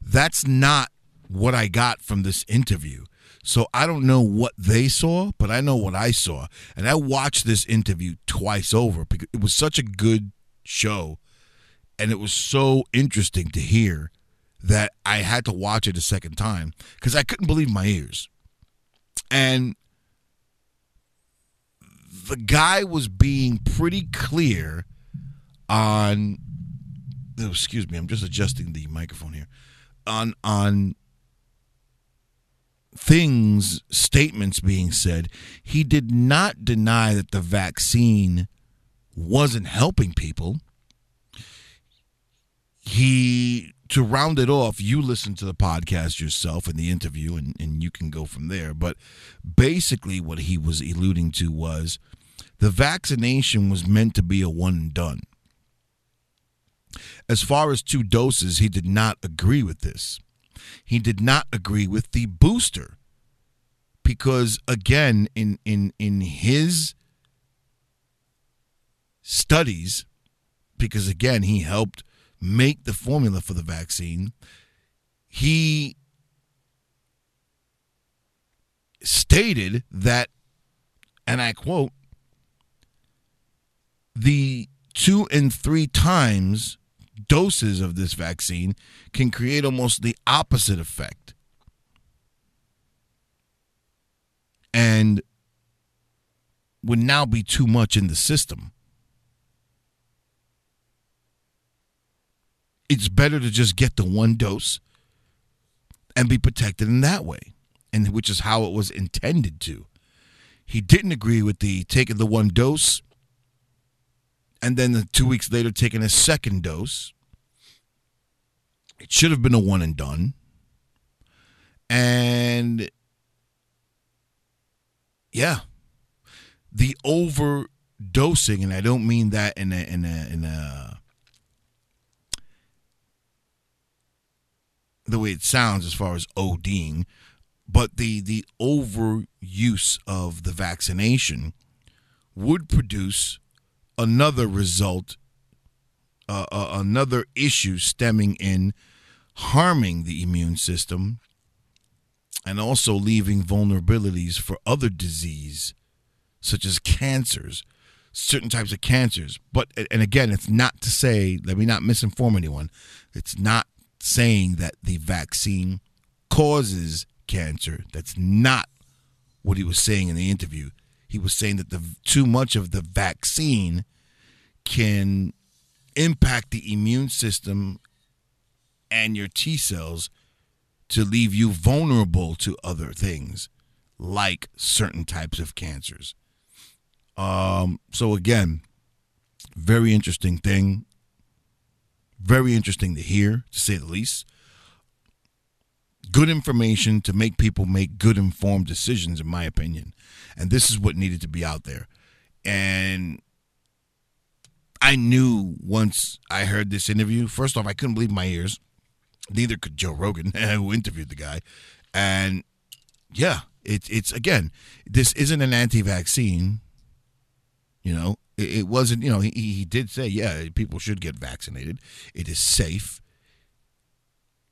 That's 0.00 0.46
not 0.46 0.90
what 1.28 1.54
I 1.54 1.68
got 1.68 2.00
from 2.00 2.22
this 2.22 2.44
interview. 2.48 3.04
So 3.42 3.66
I 3.72 3.86
don't 3.86 4.06
know 4.06 4.20
what 4.20 4.52
they 4.58 4.88
saw, 4.88 5.30
but 5.38 5.50
I 5.50 5.60
know 5.60 5.76
what 5.76 5.94
I 5.94 6.10
saw. 6.10 6.46
And 6.76 6.88
I 6.88 6.94
watched 6.94 7.46
this 7.46 7.64
interview 7.66 8.16
twice 8.26 8.74
over 8.74 9.04
because 9.04 9.28
it 9.32 9.40
was 9.40 9.54
such 9.54 9.78
a 9.78 9.84
good 9.84 10.32
show 10.64 11.18
and 11.98 12.10
it 12.10 12.18
was 12.18 12.32
so 12.32 12.84
interesting 12.92 13.48
to 13.50 13.60
hear 13.60 14.10
that 14.62 14.92
I 15.04 15.18
had 15.18 15.44
to 15.46 15.52
watch 15.52 15.86
it 15.86 15.96
a 15.96 16.00
second 16.00 16.36
time 16.36 16.72
because 16.96 17.14
I 17.14 17.22
couldn't 17.22 17.46
believe 17.46 17.70
my 17.70 17.86
ears. 17.86 18.28
And 19.30 19.76
the 22.28 22.36
guy 22.36 22.84
was 22.84 23.08
being 23.08 23.58
pretty 23.58 24.08
clear 24.12 24.86
on 25.68 26.38
oh, 27.40 27.50
excuse 27.50 27.90
me, 27.90 27.98
I'm 27.98 28.06
just 28.06 28.24
adjusting 28.24 28.72
the 28.72 28.86
microphone 28.88 29.32
here. 29.32 29.48
On 30.06 30.34
on 30.44 30.94
things, 32.96 33.82
statements 33.90 34.60
being 34.60 34.90
said, 34.90 35.28
he 35.62 35.84
did 35.84 36.10
not 36.10 36.64
deny 36.64 37.14
that 37.14 37.30
the 37.30 37.40
vaccine 37.40 38.48
wasn't 39.14 39.66
helping 39.66 40.12
people. 40.12 40.58
He, 42.78 43.74
to 43.88 44.02
round 44.02 44.38
it 44.38 44.48
off, 44.48 44.80
you 44.80 45.02
listen 45.02 45.34
to 45.36 45.44
the 45.44 45.54
podcast 45.54 46.20
yourself 46.20 46.68
and 46.68 46.78
the 46.78 46.90
interview, 46.90 47.36
and, 47.36 47.54
and 47.58 47.82
you 47.82 47.90
can 47.90 48.10
go 48.10 48.24
from 48.24 48.48
there. 48.48 48.72
But 48.72 48.96
basically, 49.56 50.20
what 50.20 50.40
he 50.40 50.56
was 50.56 50.80
alluding 50.80 51.32
to 51.32 51.50
was 51.50 51.98
the 52.58 52.70
vaccination 52.70 53.70
was 53.70 53.86
meant 53.86 54.14
to 54.14 54.22
be 54.22 54.42
a 54.42 54.48
one 54.48 54.74
and 54.74 54.94
done. 54.94 55.20
As 57.28 57.42
far 57.42 57.72
as 57.72 57.82
two 57.82 58.02
doses, 58.02 58.58
he 58.58 58.68
did 58.68 58.86
not 58.86 59.18
agree 59.22 59.62
with 59.62 59.80
this 59.80 60.20
he 60.84 60.98
did 60.98 61.20
not 61.20 61.46
agree 61.52 61.86
with 61.86 62.12
the 62.12 62.26
booster 62.26 62.98
because 64.02 64.58
again 64.68 65.28
in 65.34 65.58
in 65.64 65.92
in 65.98 66.20
his 66.20 66.94
studies 69.22 70.06
because 70.78 71.08
again 71.08 71.42
he 71.42 71.60
helped 71.60 72.02
make 72.40 72.84
the 72.84 72.92
formula 72.92 73.40
for 73.40 73.54
the 73.54 73.62
vaccine 73.62 74.32
he 75.26 75.96
stated 79.02 79.82
that 79.90 80.28
and 81.26 81.42
I 81.42 81.52
quote 81.52 81.90
the 84.16 84.68
two 84.94 85.28
and 85.30 85.52
three 85.52 85.86
times 85.86 86.78
doses 87.28 87.80
of 87.80 87.96
this 87.96 88.14
vaccine 88.14 88.74
can 89.12 89.30
create 89.30 89.64
almost 89.64 90.02
the 90.02 90.16
opposite 90.26 90.80
effect. 90.80 91.34
And 94.72 95.22
would 96.82 96.98
now 96.98 97.26
be 97.26 97.42
too 97.42 97.66
much 97.66 97.96
in 97.96 98.06
the 98.06 98.14
system. 98.14 98.72
It's 102.88 103.08
better 103.08 103.40
to 103.40 103.50
just 103.50 103.74
get 103.74 103.96
the 103.96 104.04
one 104.04 104.36
dose 104.36 104.78
and 106.14 106.28
be 106.28 106.38
protected 106.38 106.88
in 106.88 107.00
that 107.00 107.24
way, 107.24 107.54
and 107.92 108.08
which 108.10 108.30
is 108.30 108.40
how 108.40 108.62
it 108.64 108.72
was 108.72 108.90
intended 108.90 109.60
to. 109.62 109.86
He 110.64 110.80
didn't 110.80 111.12
agree 111.12 111.42
with 111.42 111.58
the 111.58 111.84
taking 111.84 112.16
the 112.16 112.26
one 112.26 112.48
dose 112.48 113.02
and 114.62 114.76
then 114.76 114.92
the 114.92 115.06
two 115.12 115.26
weeks 115.26 115.50
later 115.52 115.70
taking 115.70 116.02
a 116.02 116.08
second 116.08 116.62
dose. 116.62 117.12
It 118.98 119.12
should 119.12 119.30
have 119.30 119.42
been 119.42 119.54
a 119.54 119.58
one 119.58 119.82
and 119.82 119.96
done. 119.96 120.34
And 121.90 122.90
yeah, 125.32 125.60
the 126.72 126.96
overdosing, 127.04 128.62
and 128.62 128.72
I 128.72 128.80
don't 128.80 129.06
mean 129.06 129.30
that 129.30 129.56
in 129.56 129.72
a 129.72 129.84
in 129.84 130.04
a 130.04 130.26
in 130.32 130.44
a 130.44 131.00
the 135.04 135.18
way 135.18 135.30
it 135.30 135.42
sounds 135.42 135.86
as 135.86 135.94
far 135.94 136.14
as 136.14 136.26
ODing, 136.36 137.04
but 137.68 137.96
the 137.96 138.20
the 138.20 138.44
overuse 138.60 139.98
of 140.06 140.42
the 140.42 140.52
vaccination 140.52 141.52
would 142.34 142.68
produce 142.68 143.38
another 143.98 144.46
result, 144.46 145.16
uh, 146.28 146.46
uh, 146.52 146.68
another 146.72 147.26
issue 147.34 147.78
stemming 147.78 148.36
in 148.36 148.72
harming 149.34 150.04
the 150.04 150.22
immune 150.22 150.56
system 150.56 151.18
and 152.46 152.60
also 152.60 152.94
leaving 152.94 153.42
vulnerabilities 153.42 154.40
for 154.40 154.58
other 154.66 154.88
disease 154.88 155.74
such 156.40 156.64
as 156.64 156.78
cancers 156.78 157.62
certain 158.12 158.48
types 158.48 158.72
of 158.72 158.80
cancers. 158.80 159.38
But 159.52 159.68
and 159.90 160.00
again 160.00 160.30
it's 160.30 160.48
not 160.48 160.80
to 160.80 160.90
say 160.90 161.38
let 161.44 161.58
me 161.58 161.66
not 161.66 161.82
misinform 161.82 162.34
anyone 162.36 162.70
it's 163.12 163.38
not 163.38 163.66
saying 164.00 164.54
that 164.56 164.74
the 164.82 164.96
vaccine 164.98 165.80
causes 166.30 167.06
cancer. 167.26 167.84
That's 167.92 168.16
not 168.16 168.68
what 169.42 169.56
he 169.56 169.64
was 169.64 169.78
saying 169.78 170.08
in 170.08 170.16
the 170.16 170.30
interview 170.30 170.70
he 171.16 171.18
was 171.18 171.32
saying 171.32 171.56
that 171.56 171.70
the 171.70 171.82
too 172.04 172.26
much 172.26 172.56
of 172.56 172.72
the 172.72 172.82
vaccine 172.82 173.86
can 174.64 175.32
impact 175.94 176.50
the 176.50 176.70
immune 176.70 177.08
system 177.08 177.80
and 178.90 179.16
your 179.16 179.28
T 179.28 179.56
cells 179.56 180.10
to 180.90 181.06
leave 181.06 181.32
you 181.32 181.52
vulnerable 181.52 182.34
to 182.34 182.54
other 182.62 182.92
things 182.92 183.48
like 183.98 184.50
certain 184.56 185.06
types 185.06 185.38
of 185.38 185.54
cancers. 185.54 186.14
Um, 187.16 187.80
so 187.92 188.12
again, 188.12 188.60
very 189.54 189.94
interesting 189.94 190.36
thing. 190.36 190.84
Very 192.20 192.54
interesting 192.54 192.94
to 192.94 193.00
hear, 193.00 193.44
to 193.52 193.58
say 193.58 193.78
the 193.78 193.86
least. 193.86 194.26
Good 196.12 196.28
information 196.28 197.00
to 197.02 197.12
make 197.12 197.36
people 197.36 197.66
make 197.66 197.98
good 197.98 198.16
informed 198.16 198.66
decisions, 198.66 199.20
in 199.20 199.26
my 199.26 199.44
opinion. 199.44 199.92
And 200.36 200.50
this 200.50 200.70
is 200.70 200.78
what 200.78 200.96
needed 200.96 201.20
to 201.22 201.28
be 201.28 201.44
out 201.44 201.64
there. 201.64 201.88
And 202.44 203.20
I 204.80 204.96
knew 204.96 205.56
once 205.60 206.18
I 206.30 206.44
heard 206.44 206.70
this 206.70 206.88
interview, 206.88 207.26
first 207.26 207.56
off, 207.56 207.66
I 207.66 207.72
couldn't 207.72 207.94
believe 207.94 208.10
my 208.10 208.26
ears. 208.26 208.60
Neither 209.30 209.56
could 209.56 209.76
Joe 209.76 209.92
Rogan, 209.92 210.32
who 210.36 210.72
interviewed 210.72 211.08
the 211.08 211.16
guy. 211.16 211.40
And 211.92 212.44
yeah, 213.12 213.40
it's 213.64 213.88
it's 213.88 214.12
again, 214.12 214.52
this 214.86 215.12
isn't 215.14 215.42
an 215.42 215.52
anti-vaccine. 215.52 216.60
You 217.82 217.94
know, 217.94 218.16
it, 218.36 218.58
it 218.58 218.68
wasn't. 218.68 219.02
You 219.02 219.10
know, 219.10 219.20
he 219.20 219.30
he 219.34 219.64
did 219.64 219.90
say, 219.90 220.06
yeah, 220.06 220.44
people 220.54 220.78
should 220.78 221.00
get 221.00 221.16
vaccinated. 221.16 221.80
It 222.14 222.28
is 222.28 222.38
safe 222.38 223.00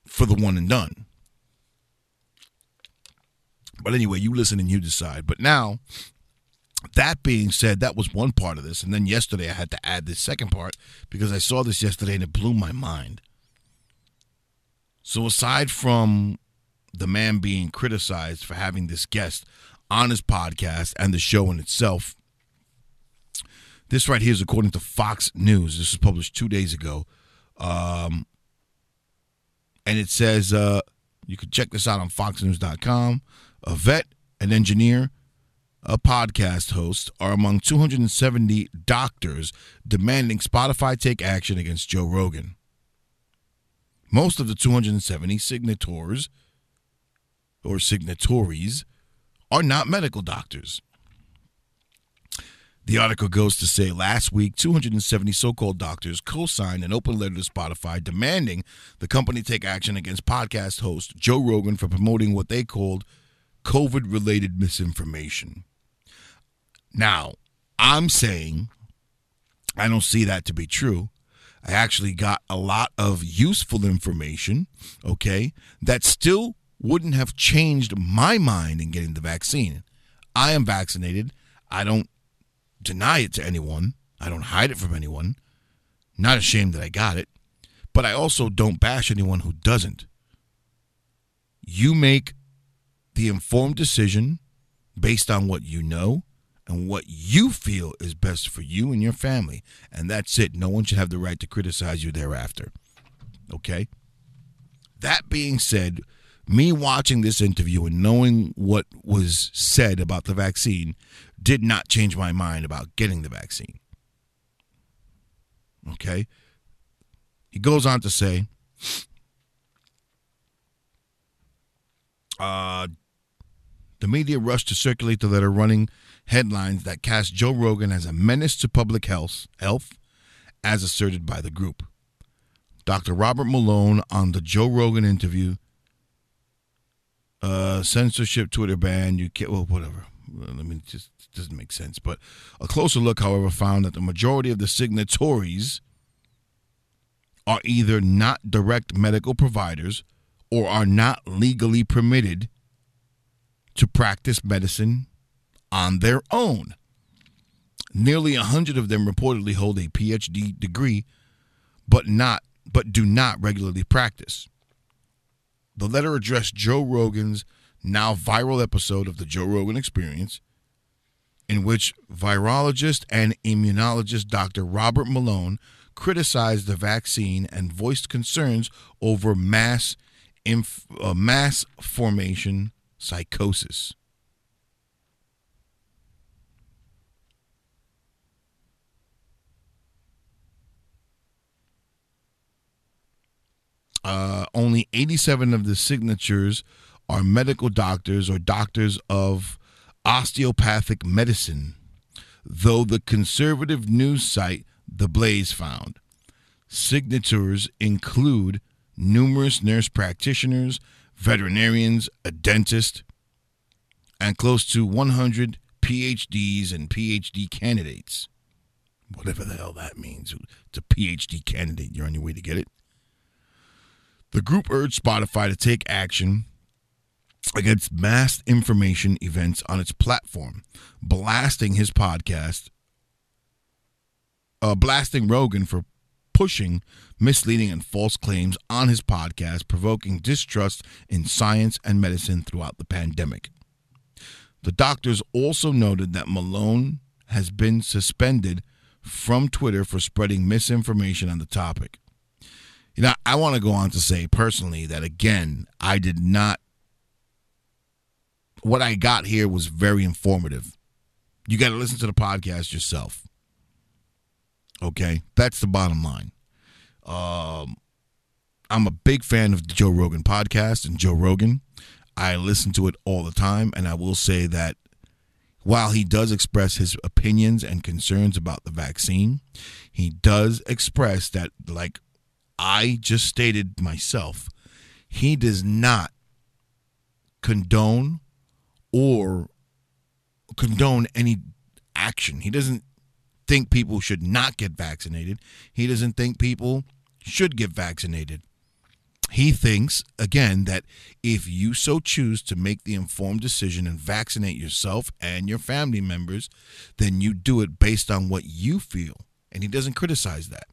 for 0.06 0.26
the 0.26 0.34
one 0.34 0.56
and 0.56 0.68
done. 0.68 1.06
But 3.82 3.94
anyway, 3.94 4.18
you 4.18 4.34
listen 4.34 4.60
and 4.60 4.70
you 4.70 4.80
decide. 4.80 5.26
But 5.26 5.40
now, 5.40 5.78
that 6.94 7.22
being 7.22 7.50
said, 7.50 7.80
that 7.80 7.96
was 7.96 8.12
one 8.14 8.32
part 8.32 8.58
of 8.58 8.64
this. 8.64 8.82
And 8.82 8.92
then 8.92 9.06
yesterday 9.06 9.50
I 9.50 9.54
had 9.54 9.70
to 9.72 9.86
add 9.86 10.06
this 10.06 10.18
second 10.18 10.50
part 10.50 10.76
because 11.10 11.32
I 11.32 11.38
saw 11.38 11.62
this 11.62 11.82
yesterday 11.82 12.14
and 12.14 12.22
it 12.22 12.32
blew 12.32 12.54
my 12.54 12.72
mind. 12.72 13.20
So, 15.02 15.26
aside 15.26 15.70
from 15.70 16.38
the 16.96 17.06
man 17.06 17.38
being 17.38 17.68
criticized 17.68 18.44
for 18.44 18.54
having 18.54 18.86
this 18.86 19.04
guest 19.04 19.44
on 19.90 20.10
his 20.10 20.22
podcast 20.22 20.94
and 20.98 21.12
the 21.12 21.18
show 21.18 21.50
in 21.50 21.60
itself, 21.60 22.14
this 23.90 24.08
right 24.08 24.22
here 24.22 24.32
is 24.32 24.40
according 24.40 24.70
to 24.72 24.80
Fox 24.80 25.30
News. 25.34 25.78
This 25.78 25.92
was 25.92 25.98
published 25.98 26.34
two 26.34 26.48
days 26.48 26.72
ago. 26.72 27.04
Um, 27.58 28.26
and 29.86 29.98
it 29.98 30.08
says 30.08 30.52
uh, 30.52 30.80
you 31.26 31.36
can 31.36 31.50
check 31.50 31.70
this 31.70 31.86
out 31.86 32.00
on 32.00 32.08
foxnews.com. 32.08 33.22
A 33.66 33.74
vet, 33.74 34.06
an 34.40 34.52
engineer, 34.52 35.10
a 35.82 35.96
podcast 35.96 36.72
host 36.72 37.10
are 37.18 37.32
among 37.32 37.60
270 37.60 38.68
doctors 38.84 39.52
demanding 39.88 40.38
Spotify 40.38 40.98
take 40.98 41.22
action 41.22 41.56
against 41.56 41.88
Joe 41.88 42.06
Rogan. 42.06 42.56
Most 44.12 44.38
of 44.38 44.48
the 44.48 44.54
270 44.54 45.38
signatories 45.38 46.28
or 47.64 47.78
signatories 47.78 48.84
are 49.50 49.62
not 49.62 49.88
medical 49.88 50.20
doctors. 50.20 50.82
The 52.84 52.98
article 52.98 53.28
goes 53.28 53.56
to 53.58 53.66
say 53.66 53.92
last 53.92 54.30
week, 54.30 54.56
270 54.56 55.32
so 55.32 55.54
called 55.54 55.78
doctors 55.78 56.20
co 56.20 56.44
signed 56.44 56.84
an 56.84 56.92
open 56.92 57.18
letter 57.18 57.36
to 57.36 57.40
Spotify 57.40 58.04
demanding 58.04 58.62
the 58.98 59.08
company 59.08 59.40
take 59.40 59.64
action 59.64 59.96
against 59.96 60.26
podcast 60.26 60.80
host 60.80 61.16
Joe 61.16 61.42
Rogan 61.42 61.78
for 61.78 61.88
promoting 61.88 62.34
what 62.34 62.50
they 62.50 62.62
called 62.62 63.06
COVID 63.64 64.12
related 64.12 64.60
misinformation. 64.60 65.64
Now, 66.92 67.34
I'm 67.78 68.08
saying 68.08 68.68
I 69.76 69.88
don't 69.88 70.02
see 70.02 70.24
that 70.24 70.44
to 70.46 70.54
be 70.54 70.66
true. 70.66 71.08
I 71.66 71.72
actually 71.72 72.12
got 72.12 72.42
a 72.48 72.56
lot 72.56 72.92
of 72.98 73.24
useful 73.24 73.84
information, 73.84 74.66
okay, 75.04 75.52
that 75.80 76.04
still 76.04 76.56
wouldn't 76.80 77.14
have 77.14 77.34
changed 77.34 77.98
my 77.98 78.36
mind 78.36 78.80
in 78.80 78.90
getting 78.90 79.14
the 79.14 79.20
vaccine. 79.20 79.82
I 80.36 80.52
am 80.52 80.66
vaccinated. 80.66 81.32
I 81.70 81.82
don't 81.84 82.08
deny 82.82 83.20
it 83.20 83.32
to 83.34 83.44
anyone. 83.44 83.94
I 84.20 84.28
don't 84.28 84.42
hide 84.42 84.70
it 84.70 84.76
from 84.76 84.94
anyone. 84.94 85.36
Not 86.18 86.38
ashamed 86.38 86.74
that 86.74 86.82
I 86.82 86.90
got 86.90 87.16
it. 87.16 87.28
But 87.94 88.04
I 88.04 88.12
also 88.12 88.50
don't 88.50 88.80
bash 88.80 89.10
anyone 89.10 89.40
who 89.40 89.52
doesn't. 89.52 90.06
You 91.66 91.94
make 91.94 92.34
the 93.14 93.28
informed 93.28 93.76
decision 93.76 94.38
based 94.98 95.30
on 95.30 95.48
what 95.48 95.62
you 95.62 95.82
know 95.82 96.22
and 96.66 96.88
what 96.88 97.04
you 97.06 97.50
feel 97.50 97.92
is 98.00 98.14
best 98.14 98.48
for 98.48 98.62
you 98.62 98.92
and 98.92 99.02
your 99.02 99.12
family. 99.12 99.62
And 99.92 100.10
that's 100.10 100.38
it. 100.38 100.54
No 100.54 100.68
one 100.68 100.84
should 100.84 100.98
have 100.98 101.10
the 101.10 101.18
right 101.18 101.38
to 101.40 101.46
criticize 101.46 102.04
you 102.04 102.10
thereafter. 102.10 102.72
Okay? 103.52 103.88
That 105.00 105.28
being 105.28 105.58
said, 105.58 106.00
me 106.48 106.72
watching 106.72 107.20
this 107.20 107.40
interview 107.40 107.84
and 107.84 108.02
knowing 108.02 108.52
what 108.56 108.86
was 109.02 109.50
said 109.52 110.00
about 110.00 110.24
the 110.24 110.34
vaccine 110.34 110.94
did 111.42 111.62
not 111.62 111.88
change 111.88 112.16
my 112.16 112.32
mind 112.32 112.64
about 112.64 112.96
getting 112.96 113.22
the 113.22 113.28
vaccine. 113.28 113.78
Okay? 115.92 116.26
He 117.50 117.58
goes 117.58 117.84
on 117.86 118.00
to 118.00 118.10
say, 118.10 118.46
uh, 122.38 122.88
the 124.04 124.08
media 124.08 124.38
rushed 124.38 124.68
to 124.68 124.74
circulate 124.74 125.20
the 125.20 125.26
letter 125.26 125.50
running 125.50 125.88
headlines 126.26 126.84
that 126.84 127.00
cast 127.00 127.32
Joe 127.32 127.52
Rogan 127.52 127.90
as 127.90 128.04
a 128.04 128.12
menace 128.12 128.54
to 128.58 128.68
public 128.68 129.06
health, 129.06 129.46
health 129.60 129.94
as 130.62 130.82
asserted 130.82 131.24
by 131.24 131.40
the 131.40 131.50
group. 131.50 131.82
Dr. 132.84 133.14
Robert 133.14 133.46
Malone 133.46 134.02
on 134.10 134.32
the 134.32 134.42
Joe 134.42 134.68
Rogan 134.68 135.06
interview, 135.06 135.54
uh, 137.40 137.82
censorship 137.82 138.50
Twitter 138.50 138.76
ban, 138.76 139.16
you 139.16 139.30
can't, 139.30 139.50
well, 139.50 139.64
whatever. 139.64 140.04
I 140.28 140.52
mean, 140.52 140.82
it 140.84 140.86
just 140.86 141.08
doesn't 141.34 141.56
make 141.56 141.72
sense. 141.72 141.98
But 141.98 142.18
a 142.60 142.68
closer 142.68 143.00
look, 143.00 143.20
however, 143.20 143.48
found 143.48 143.86
that 143.86 143.94
the 143.94 144.02
majority 144.02 144.50
of 144.50 144.58
the 144.58 144.68
signatories 144.68 145.80
are 147.46 147.62
either 147.64 148.02
not 148.02 148.50
direct 148.50 148.94
medical 148.98 149.34
providers 149.34 150.04
or 150.50 150.68
are 150.68 150.84
not 150.84 151.22
legally 151.26 151.84
permitted 151.84 152.50
to 153.74 153.86
practice 153.86 154.44
medicine 154.44 155.06
on 155.70 155.98
their 155.98 156.22
own. 156.30 156.74
Nearly 157.92 158.34
a 158.34 158.42
hundred 158.42 158.76
of 158.76 158.88
them 158.88 159.06
reportedly 159.06 159.54
hold 159.54 159.78
a 159.78 159.88
PhD 159.88 160.58
degree, 160.58 161.04
but 161.86 162.06
not 162.08 162.42
but 162.70 162.92
do 162.92 163.04
not 163.04 163.40
regularly 163.42 163.84
practice. 163.84 164.48
The 165.76 165.86
letter 165.86 166.14
addressed 166.14 166.54
Joe 166.54 166.82
Rogan's 166.82 167.44
now 167.82 168.14
viral 168.14 168.62
episode 168.62 169.06
of 169.06 169.18
the 169.18 169.26
Joe 169.26 169.44
Rogan 169.44 169.76
Experience, 169.76 170.40
in 171.48 171.62
which 171.62 171.94
virologist 172.12 173.04
and 173.10 173.40
immunologist 173.42 174.28
Dr. 174.28 174.64
Robert 174.64 175.06
Malone 175.06 175.58
criticized 175.94 176.66
the 176.66 176.76
vaccine 176.76 177.46
and 177.52 177.72
voiced 177.72 178.08
concerns 178.08 178.70
over 179.00 179.34
mass 179.34 179.96
inf- 180.44 180.86
uh, 181.00 181.14
mass 181.14 181.64
formation 181.80 182.72
psychosis. 183.04 183.94
Uh, 194.02 194.44
only 194.54 194.88
87 194.92 195.54
of 195.54 195.64
the 195.64 195.76
signatures 195.76 196.62
are 197.08 197.22
medical 197.22 197.68
doctors 197.68 198.28
or 198.28 198.38
doctors 198.38 198.98
of 199.08 199.58
osteopathic 200.04 201.04
medicine, 201.04 201.74
though 202.44 202.84
the 202.84 203.00
conservative 203.00 203.88
news 203.88 204.24
site 204.24 204.64
The 204.86 205.08
Blaze 205.08 205.52
found. 205.52 205.98
Signatures 206.68 207.68
include 207.80 208.60
numerous 208.96 209.62
nurse 209.62 209.88
practitioners, 209.88 210.80
veterinarians, 211.16 212.08
a 212.24 212.30
dentist, 212.30 213.02
and 214.20 214.36
close 214.36 214.64
to 214.66 214.86
100 214.86 215.58
PhDs 215.82 216.72
and 216.72 216.88
PhD 216.88 217.48
candidates. 217.50 218.28
Whatever 219.14 219.44
the 219.44 219.54
hell 219.54 219.72
that 219.74 219.98
means. 219.98 220.34
It's 220.68 220.78
a 220.78 220.82
PhD 220.82 221.44
candidate. 221.44 221.90
You're 221.92 222.06
on 222.06 222.14
your 222.14 222.22
way 222.22 222.32
to 222.32 222.40
get 222.40 222.58
it. 222.58 222.68
The 224.32 224.42
group 224.42 224.70
urged 224.70 225.02
Spotify 225.02 225.48
to 225.48 225.56
take 225.56 225.84
action 225.86 226.46
against 227.54 227.92
mass 227.92 228.42
information 228.46 229.18
events 229.20 229.62
on 229.68 229.78
its 229.78 229.92
platform, 229.92 230.62
blasting 231.02 231.74
his 231.74 231.90
podcast, 231.90 232.70
uh, 234.62 234.74
blasting 234.74 235.28
Rogan 235.28 235.66
for 235.66 235.84
pushing 236.34 236.82
misleading 237.18 237.70
and 237.70 237.84
false 237.84 238.16
claims 238.16 238.58
on 238.68 238.88
his 238.88 239.00
podcast, 239.00 239.68
provoking 239.68 240.18
distrust 240.18 240.82
in 241.08 241.24
science 241.24 241.78
and 241.84 242.00
medicine 242.00 242.42
throughout 242.42 242.76
the 242.76 242.84
pandemic. 242.84 243.48
The 244.62 244.72
doctors 244.72 245.22
also 245.32 245.72
noted 245.72 246.12
that 246.12 246.28
Malone 246.28 247.00
has 247.28 247.50
been 247.50 247.82
suspended 247.82 248.62
from 249.00 249.48
Twitter 249.48 249.84
for 249.84 250.00
spreading 250.00 250.48
misinformation 250.48 251.28
on 251.28 251.38
the 251.38 251.46
topic. 251.46 251.98
You 252.94 253.02
know, 253.02 253.12
I 253.26 253.34
want 253.34 253.54
to 253.54 253.60
go 253.60 253.72
on 253.72 253.90
to 253.90 254.00
say 254.00 254.26
personally 254.26 254.86
that 254.86 255.02
again, 255.02 255.66
I 255.80 255.98
did 255.98 256.20
not. 256.20 256.60
What 258.62 258.80
I 258.80 258.94
got 258.94 259.26
here 259.26 259.46
was 259.46 259.66
very 259.66 260.04
informative. 260.04 260.76
You 261.46 261.58
got 261.58 261.68
to 261.68 261.74
listen 261.74 261.98
to 261.98 262.06
the 262.06 262.14
podcast 262.14 262.72
yourself. 262.72 263.23
Okay, 264.84 265.22
that's 265.34 265.60
the 265.60 265.66
bottom 265.66 266.02
line. 266.02 266.32
Um, 267.06 267.76
I'm 268.68 268.86
a 268.86 268.90
big 268.90 269.24
fan 269.24 269.54
of 269.54 269.66
the 269.66 269.72
Joe 269.72 269.88
Rogan 269.88 270.22
podcast 270.22 270.86
and 270.86 270.98
Joe 270.98 271.14
Rogan. 271.14 271.62
I 272.18 272.36
listen 272.36 272.70
to 272.72 272.86
it 272.88 272.94
all 273.06 273.24
the 273.24 273.32
time, 273.32 273.72
and 273.74 273.88
I 273.88 273.94
will 273.94 274.14
say 274.14 274.46
that 274.46 274.76
while 275.62 275.92
he 275.92 276.04
does 276.04 276.30
express 276.30 276.76
his 276.76 276.96
opinions 277.02 277.64
and 277.64 277.82
concerns 277.82 278.36
about 278.36 278.64
the 278.64 278.70
vaccine, 278.70 279.40
he 279.90 280.10
does 280.10 280.62
express 280.66 281.30
that, 281.30 281.50
like 281.66 281.98
I 282.58 282.98
just 283.00 283.24
stated 283.24 283.80
myself, 283.80 284.50
he 285.08 285.34
does 285.34 285.64
not 285.64 286.12
condone 287.40 288.20
or 288.92 289.48
condone 290.58 291.06
any 291.14 291.38
action. 291.96 292.40
He 292.40 292.50
doesn't 292.50 292.84
think 293.46 293.70
people 293.70 294.00
should 294.00 294.22
not 294.22 294.56
get 294.56 294.72
vaccinated. 294.72 295.40
He 295.72 295.86
doesn't 295.86 296.16
think 296.16 296.38
people 296.38 296.84
should 297.22 297.56
get 297.56 297.70
vaccinated. 297.70 298.42
He 299.30 299.52
thinks, 299.52 300.04
again, 300.18 300.64
that 300.64 300.84
if 301.22 301.48
you 301.48 301.74
so 301.74 301.98
choose 301.98 302.42
to 302.42 302.56
make 302.56 302.84
the 302.84 302.94
informed 302.94 303.40
decision 303.40 303.86
and 303.86 303.98
vaccinate 303.98 304.56
yourself 304.56 305.10
and 305.20 305.48
your 305.48 305.58
family 305.58 306.00
members, 306.00 306.48
then 306.98 307.20
you 307.20 307.34
do 307.34 307.60
it 307.60 307.78
based 307.78 308.10
on 308.10 308.28
what 308.28 308.44
you 308.44 308.78
feel. 308.78 309.16
And 309.50 309.62
he 309.62 309.68
doesn't 309.68 309.94
criticize 309.94 310.50
that. 310.50 310.66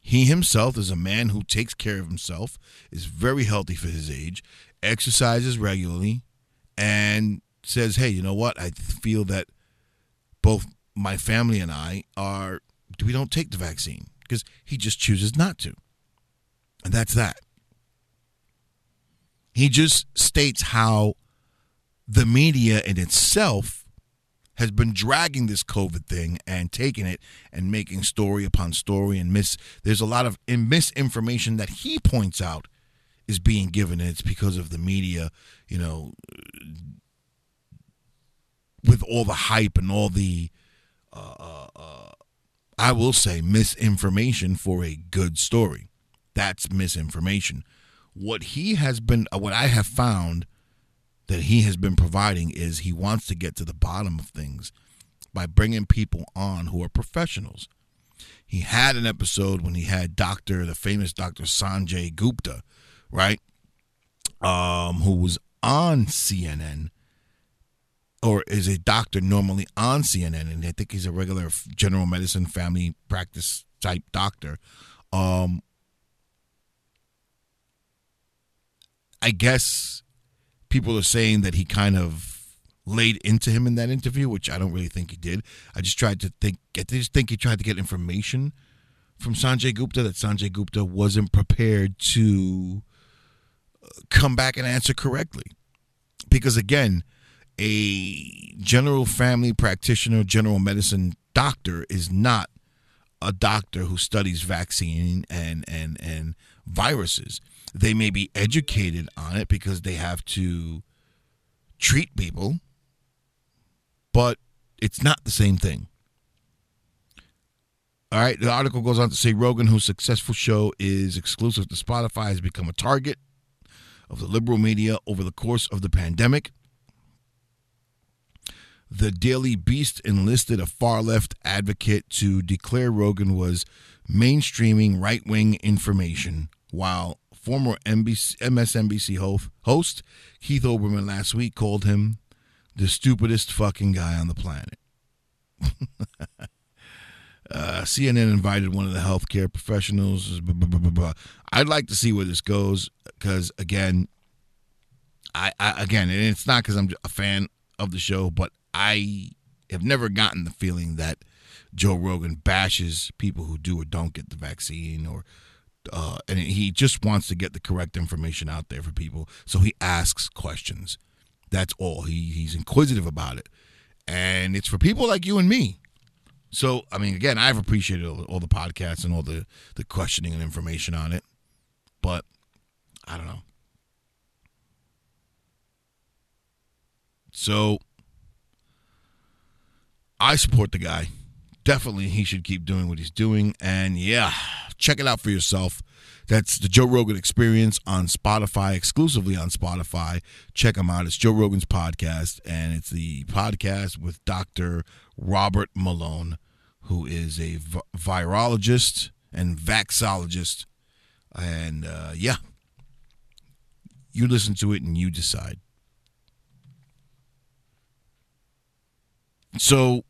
He 0.00 0.24
himself 0.24 0.78
is 0.78 0.90
a 0.90 0.96
man 0.96 1.30
who 1.30 1.42
takes 1.42 1.74
care 1.74 1.98
of 1.98 2.06
himself, 2.06 2.58
is 2.90 3.06
very 3.06 3.44
healthy 3.44 3.74
for 3.74 3.88
his 3.88 4.10
age, 4.10 4.42
exercises 4.82 5.58
regularly, 5.58 6.22
and 6.78 7.42
says, 7.64 7.96
hey, 7.96 8.08
you 8.08 8.22
know 8.22 8.34
what? 8.34 8.58
I 8.60 8.70
feel 8.70 9.24
that 9.24 9.48
both 10.42 10.66
my 10.96 11.16
family 11.16 11.60
and 11.60 11.70
I 11.70 12.04
are, 12.16 12.60
we 13.04 13.12
don't 13.12 13.30
take 13.30 13.50
the 13.50 13.58
vaccine 13.58 14.06
because 14.22 14.42
he 14.64 14.76
just 14.76 14.98
chooses 14.98 15.36
not 15.36 15.58
to. 15.58 15.74
And 16.84 16.92
that's 16.92 17.14
that. 17.14 17.40
He 19.52 19.68
just 19.68 20.06
states 20.18 20.62
how 20.62 21.14
the 22.08 22.26
media 22.26 22.82
in 22.84 22.98
itself 22.98 23.84
has 24.56 24.70
been 24.70 24.92
dragging 24.92 25.46
this 25.46 25.62
COVID 25.62 26.06
thing 26.06 26.38
and 26.46 26.72
taking 26.72 27.06
it 27.06 27.20
and 27.52 27.70
making 27.70 28.02
story 28.02 28.44
upon 28.44 28.72
story 28.72 29.18
and 29.18 29.32
miss. 29.32 29.56
There's 29.82 30.00
a 30.00 30.06
lot 30.06 30.26
of 30.26 30.38
misinformation 30.48 31.56
that 31.58 31.68
he 31.68 31.98
points 31.98 32.40
out 32.40 32.66
is 33.28 33.38
being 33.38 33.68
given. 33.68 34.00
And 34.00 34.08
it's 34.08 34.22
because 34.22 34.56
of 34.56 34.70
the 34.70 34.78
media, 34.78 35.30
you 35.68 35.78
know, 35.78 36.12
with 38.84 39.02
all 39.02 39.24
the 39.24 39.32
hype 39.32 39.76
and 39.76 39.90
all 39.90 40.08
the 40.08 40.50
uh, 41.16 41.66
uh, 41.76 42.10
I 42.78 42.92
will 42.92 43.12
say 43.12 43.40
misinformation 43.40 44.56
for 44.56 44.84
a 44.84 44.96
good 44.96 45.38
story. 45.38 45.88
That's 46.34 46.70
misinformation. 46.70 47.64
What 48.12 48.42
he 48.44 48.74
has 48.74 49.00
been, 49.00 49.26
uh, 49.32 49.38
what 49.38 49.52
I 49.52 49.66
have 49.66 49.86
found 49.86 50.46
that 51.26 51.42
he 51.42 51.62
has 51.62 51.76
been 51.76 51.96
providing 51.96 52.50
is 52.50 52.78
he 52.78 52.92
wants 52.92 53.26
to 53.26 53.34
get 53.34 53.56
to 53.56 53.64
the 53.64 53.74
bottom 53.74 54.18
of 54.18 54.26
things 54.26 54.72
by 55.32 55.46
bringing 55.46 55.86
people 55.86 56.24
on 56.34 56.68
who 56.68 56.82
are 56.82 56.88
professionals. 56.88 57.68
He 58.46 58.60
had 58.60 58.96
an 58.96 59.06
episode 59.06 59.60
when 59.60 59.74
he 59.74 59.84
had 59.84 60.14
Dr. 60.14 60.64
the 60.64 60.74
famous 60.74 61.12
Dr. 61.12 61.42
Sanjay 61.44 62.14
Gupta, 62.14 62.62
right? 63.10 63.40
Um, 64.40 64.96
who 64.96 65.16
was 65.16 65.38
on 65.62 66.06
CNN 66.06 66.90
or 68.26 68.42
is 68.48 68.66
a 68.66 68.76
doctor 68.76 69.20
normally 69.20 69.66
on 69.76 70.02
CNN, 70.02 70.52
and 70.52 70.66
I 70.66 70.72
think 70.72 70.90
he's 70.90 71.06
a 71.06 71.12
regular 71.12 71.48
general 71.76 72.06
medicine 72.06 72.44
family 72.44 72.94
practice 73.08 73.64
type 73.80 74.02
doctor. 74.10 74.58
Um, 75.12 75.62
I 79.22 79.30
guess 79.30 80.02
people 80.68 80.98
are 80.98 81.02
saying 81.02 81.42
that 81.42 81.54
he 81.54 81.64
kind 81.64 81.96
of 81.96 82.42
laid 82.84 83.18
into 83.18 83.50
him 83.50 83.66
in 83.66 83.76
that 83.76 83.90
interview, 83.90 84.28
which 84.28 84.50
I 84.50 84.58
don't 84.58 84.72
really 84.72 84.88
think 84.88 85.12
he 85.12 85.16
did. 85.16 85.42
I 85.76 85.80
just 85.80 85.98
tried 85.98 86.20
to 86.20 86.32
think. 86.40 86.58
I 86.76 86.82
just 86.82 87.12
think 87.12 87.30
he 87.30 87.36
tried 87.36 87.58
to 87.58 87.64
get 87.64 87.78
information 87.78 88.52
from 89.18 89.34
Sanjay 89.34 89.72
Gupta 89.72 90.02
that 90.02 90.16
Sanjay 90.16 90.52
Gupta 90.52 90.84
wasn't 90.84 91.30
prepared 91.30 91.98
to 92.00 92.82
uh, 93.84 93.88
come 94.10 94.34
back 94.34 94.56
and 94.56 94.66
answer 94.66 94.94
correctly, 94.94 95.44
because 96.28 96.56
again 96.56 97.04
a 97.58 98.54
general 98.58 99.06
family 99.06 99.52
practitioner, 99.52 100.24
general 100.24 100.58
medicine 100.58 101.14
doctor 101.34 101.86
is 101.88 102.10
not 102.10 102.50
a 103.22 103.32
doctor 103.32 103.80
who 103.80 103.96
studies 103.96 104.42
vaccine 104.42 105.24
and 105.30 105.64
and 105.68 105.96
and 106.00 106.34
viruses. 106.66 107.40
They 107.74 107.94
may 107.94 108.10
be 108.10 108.30
educated 108.34 109.08
on 109.16 109.36
it 109.36 109.48
because 109.48 109.82
they 109.82 109.94
have 109.94 110.24
to 110.26 110.82
treat 111.78 112.14
people, 112.16 112.60
but 114.12 114.38
it's 114.80 115.02
not 115.02 115.24
the 115.24 115.30
same 115.30 115.56
thing. 115.56 115.88
All 118.12 118.20
right, 118.20 118.40
the 118.40 118.50
article 118.50 118.82
goes 118.82 118.98
on 118.98 119.10
to 119.10 119.16
say 119.16 119.34
Rogan, 119.34 119.66
whose 119.66 119.84
successful 119.84 120.32
show 120.32 120.72
is 120.78 121.16
exclusive 121.16 121.68
to 121.68 121.74
Spotify, 121.74 122.28
has 122.28 122.40
become 122.40 122.68
a 122.68 122.72
target 122.72 123.18
of 124.08 124.20
the 124.20 124.26
liberal 124.26 124.58
media 124.58 124.98
over 125.06 125.24
the 125.24 125.32
course 125.32 125.66
of 125.68 125.82
the 125.82 125.90
pandemic. 125.90 126.52
The 128.90 129.10
Daily 129.10 129.56
Beast 129.56 130.00
enlisted 130.04 130.60
a 130.60 130.66
far 130.66 131.02
left 131.02 131.34
advocate 131.44 132.08
to 132.10 132.40
declare 132.40 132.90
Rogan 132.90 133.34
was 133.34 133.66
mainstreaming 134.10 135.00
right 135.00 135.26
wing 135.26 135.56
information, 135.62 136.48
while 136.70 137.18
former 137.34 137.76
NBC, 137.84 138.36
MSNBC 138.38 139.50
host 139.62 140.02
Keith 140.40 140.62
Olbermann 140.62 141.06
last 141.06 141.34
week 141.34 141.54
called 141.54 141.84
him 141.84 142.18
the 142.76 142.86
stupidest 142.86 143.52
fucking 143.52 143.92
guy 143.92 144.18
on 144.18 144.28
the 144.28 144.34
planet. 144.34 144.78
uh, 147.50 147.82
CNN 147.82 148.30
invited 148.30 148.74
one 148.74 148.86
of 148.86 148.92
the 148.92 149.00
healthcare 149.00 149.52
professionals. 149.52 150.40
Blah, 150.40 150.54
blah, 150.54 150.90
blah, 150.90 151.12
I'd 151.52 151.68
like 151.68 151.86
to 151.88 151.96
see 151.96 152.12
where 152.12 152.24
this 152.24 152.40
goes 152.40 152.90
because, 153.04 153.50
again, 153.58 154.08
I, 155.34 155.52
I 155.58 155.82
again, 155.82 156.08
and 156.08 156.20
it's 156.20 156.46
not 156.46 156.62
because 156.62 156.76
I'm 156.76 156.90
a 157.04 157.08
fan 157.08 157.48
of 157.78 157.90
the 157.90 157.98
show, 157.98 158.30
but 158.30 158.52
I 158.76 159.30
have 159.70 159.82
never 159.82 160.08
gotten 160.08 160.44
the 160.44 160.50
feeling 160.50 160.96
that 160.96 161.24
Joe 161.74 161.94
Rogan 161.94 162.34
bashes 162.34 163.10
people 163.16 163.44
who 163.44 163.56
do 163.56 163.80
or 163.80 163.84
don't 163.84 164.12
get 164.12 164.28
the 164.28 164.36
vaccine 164.36 165.06
or 165.06 165.24
uh, 165.92 166.18
and 166.28 166.38
he 166.38 166.70
just 166.70 167.04
wants 167.04 167.28
to 167.28 167.34
get 167.34 167.52
the 167.52 167.60
correct 167.60 167.96
information 167.96 168.48
out 168.48 168.68
there 168.68 168.82
for 168.82 168.92
people. 168.92 169.28
So 169.44 169.60
he 169.60 169.72
asks 169.80 170.28
questions. 170.28 170.98
That's 171.50 171.72
all. 171.78 172.02
He 172.02 172.30
he's 172.30 172.54
inquisitive 172.54 173.06
about 173.06 173.38
it, 173.38 173.48
and 174.06 174.56
it's 174.56 174.68
for 174.68 174.78
people 174.78 175.06
like 175.06 175.24
you 175.24 175.38
and 175.38 175.48
me. 175.48 175.78
So 176.50 176.82
I 176.90 176.98
mean, 176.98 177.14
again, 177.14 177.38
I've 177.38 177.58
appreciated 177.58 178.04
all, 178.04 178.24
all 178.24 178.40
the 178.40 178.48
podcasts 178.48 179.04
and 179.04 179.14
all 179.14 179.22
the 179.22 179.46
the 179.76 179.84
questioning 179.84 180.32
and 180.32 180.42
information 180.42 180.92
on 180.92 181.12
it, 181.12 181.24
but 182.02 182.24
I 183.06 183.16
don't 183.16 183.26
know. 183.26 183.42
So 187.30 187.78
I 190.18 190.36
support 190.36 190.72
the 190.72 190.78
guy. 190.78 191.08
Definitely, 191.64 192.08
he 192.08 192.24
should 192.24 192.44
keep 192.44 192.64
doing 192.64 192.88
what 192.88 192.98
he's 192.98 193.10
doing. 193.10 193.54
And 193.60 193.98
yeah, 193.98 194.32
check 194.78 195.00
it 195.00 195.06
out 195.06 195.20
for 195.20 195.30
yourself. 195.30 195.82
That's 196.28 196.58
the 196.58 196.68
Joe 196.68 196.86
Rogan 196.86 197.16
Experience 197.16 197.78
on 197.86 198.06
Spotify, 198.06 198.74
exclusively 198.74 199.36
on 199.36 199.48
Spotify. 199.50 200.22
Check 200.54 200.76
him 200.76 200.90
out. 200.90 201.06
It's 201.06 201.16
Joe 201.16 201.32
Rogan's 201.32 201.64
podcast, 201.64 202.40
and 202.44 202.72
it's 202.72 202.90
the 202.90 203.24
podcast 203.24 203.98
with 203.98 204.24
Dr. 204.24 204.82
Robert 205.16 205.68
Malone, 205.74 206.38
who 206.82 207.06
is 207.06 207.38
a 207.40 207.56
vi- 207.56 207.80
virologist 207.96 209.10
and 209.32 209.56
vaxologist. 209.56 210.66
And 211.34 211.84
uh, 211.84 212.12
yeah, 212.16 212.36
you 214.12 214.26
listen 214.26 214.54
to 214.54 214.72
it 214.72 214.82
and 214.82 214.96
you 214.96 215.10
decide. 215.10 215.58
So 219.58 220.04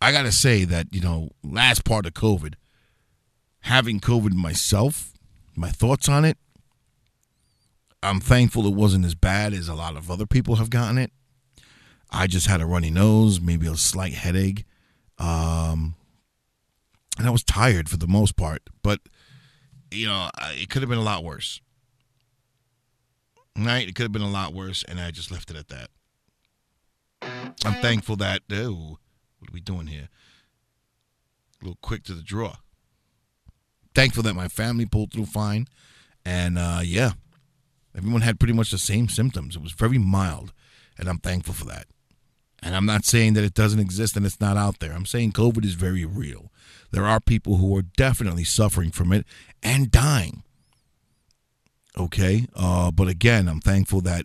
I 0.00 0.12
got 0.12 0.22
to 0.22 0.32
say 0.32 0.64
that, 0.64 0.88
you 0.92 1.00
know, 1.00 1.30
last 1.42 1.84
part 1.84 2.06
of 2.06 2.14
COVID, 2.14 2.54
having 3.60 4.00
COVID 4.00 4.32
myself, 4.32 5.12
my 5.56 5.70
thoughts 5.70 6.08
on 6.08 6.24
it, 6.24 6.36
I'm 8.02 8.20
thankful 8.20 8.66
it 8.66 8.74
wasn't 8.74 9.06
as 9.06 9.14
bad 9.14 9.54
as 9.54 9.68
a 9.68 9.74
lot 9.74 9.96
of 9.96 10.10
other 10.10 10.26
people 10.26 10.56
have 10.56 10.68
gotten 10.68 10.98
it. 10.98 11.10
I 12.10 12.26
just 12.26 12.46
had 12.46 12.60
a 12.60 12.66
runny 12.66 12.90
nose, 12.90 13.40
maybe 13.40 13.66
a 13.66 13.76
slight 13.76 14.12
headache. 14.12 14.64
Um, 15.18 15.94
and 17.18 17.26
I 17.26 17.30
was 17.30 17.42
tired 17.42 17.88
for 17.88 17.96
the 17.96 18.06
most 18.06 18.36
part, 18.36 18.62
but 18.82 19.00
you 19.90 20.06
know, 20.06 20.28
it 20.52 20.68
could 20.68 20.82
have 20.82 20.88
been 20.88 20.98
a 20.98 21.02
lot 21.02 21.24
worse. 21.24 21.60
Right? 23.56 23.88
It 23.88 23.94
could 23.94 24.02
have 24.02 24.12
been 24.12 24.22
a 24.22 24.30
lot 24.30 24.52
worse, 24.52 24.82
and 24.82 25.00
I 25.00 25.10
just 25.12 25.30
left 25.30 25.50
it 25.50 25.56
at 25.56 25.68
that. 25.68 25.88
I'm 27.64 27.80
thankful 27.80 28.16
that, 28.16 28.42
oh, 28.52 28.98
what 29.38 29.50
are 29.50 29.54
we 29.54 29.60
doing 29.60 29.86
here? 29.86 30.08
A 31.60 31.64
little 31.64 31.78
quick 31.80 32.04
to 32.04 32.14
the 32.14 32.22
draw. 32.22 32.56
Thankful 33.94 34.22
that 34.24 34.34
my 34.34 34.48
family 34.48 34.86
pulled 34.86 35.12
through 35.12 35.26
fine. 35.26 35.66
And 36.24 36.58
uh, 36.58 36.80
yeah, 36.82 37.12
everyone 37.96 38.22
had 38.22 38.38
pretty 38.38 38.54
much 38.54 38.70
the 38.70 38.78
same 38.78 39.08
symptoms. 39.08 39.56
It 39.56 39.62
was 39.62 39.72
very 39.72 39.98
mild, 39.98 40.52
and 40.98 41.08
I'm 41.08 41.18
thankful 41.18 41.54
for 41.54 41.64
that. 41.66 41.86
And 42.62 42.74
I'm 42.74 42.86
not 42.86 43.04
saying 43.04 43.34
that 43.34 43.44
it 43.44 43.52
doesn't 43.52 43.78
exist 43.78 44.16
and 44.16 44.24
it's 44.24 44.40
not 44.40 44.56
out 44.56 44.80
there. 44.80 44.92
I'm 44.92 45.04
saying 45.04 45.32
COVID 45.32 45.66
is 45.66 45.74
very 45.74 46.06
real. 46.06 46.50
There 46.92 47.04
are 47.04 47.20
people 47.20 47.56
who 47.56 47.76
are 47.76 47.82
definitely 47.82 48.44
suffering 48.44 48.90
from 48.90 49.12
it 49.12 49.26
and 49.62 49.90
dying. 49.90 50.44
Okay? 51.98 52.46
Uh, 52.56 52.90
but 52.90 53.06
again, 53.06 53.48
I'm 53.48 53.60
thankful 53.60 54.00
that 54.02 54.24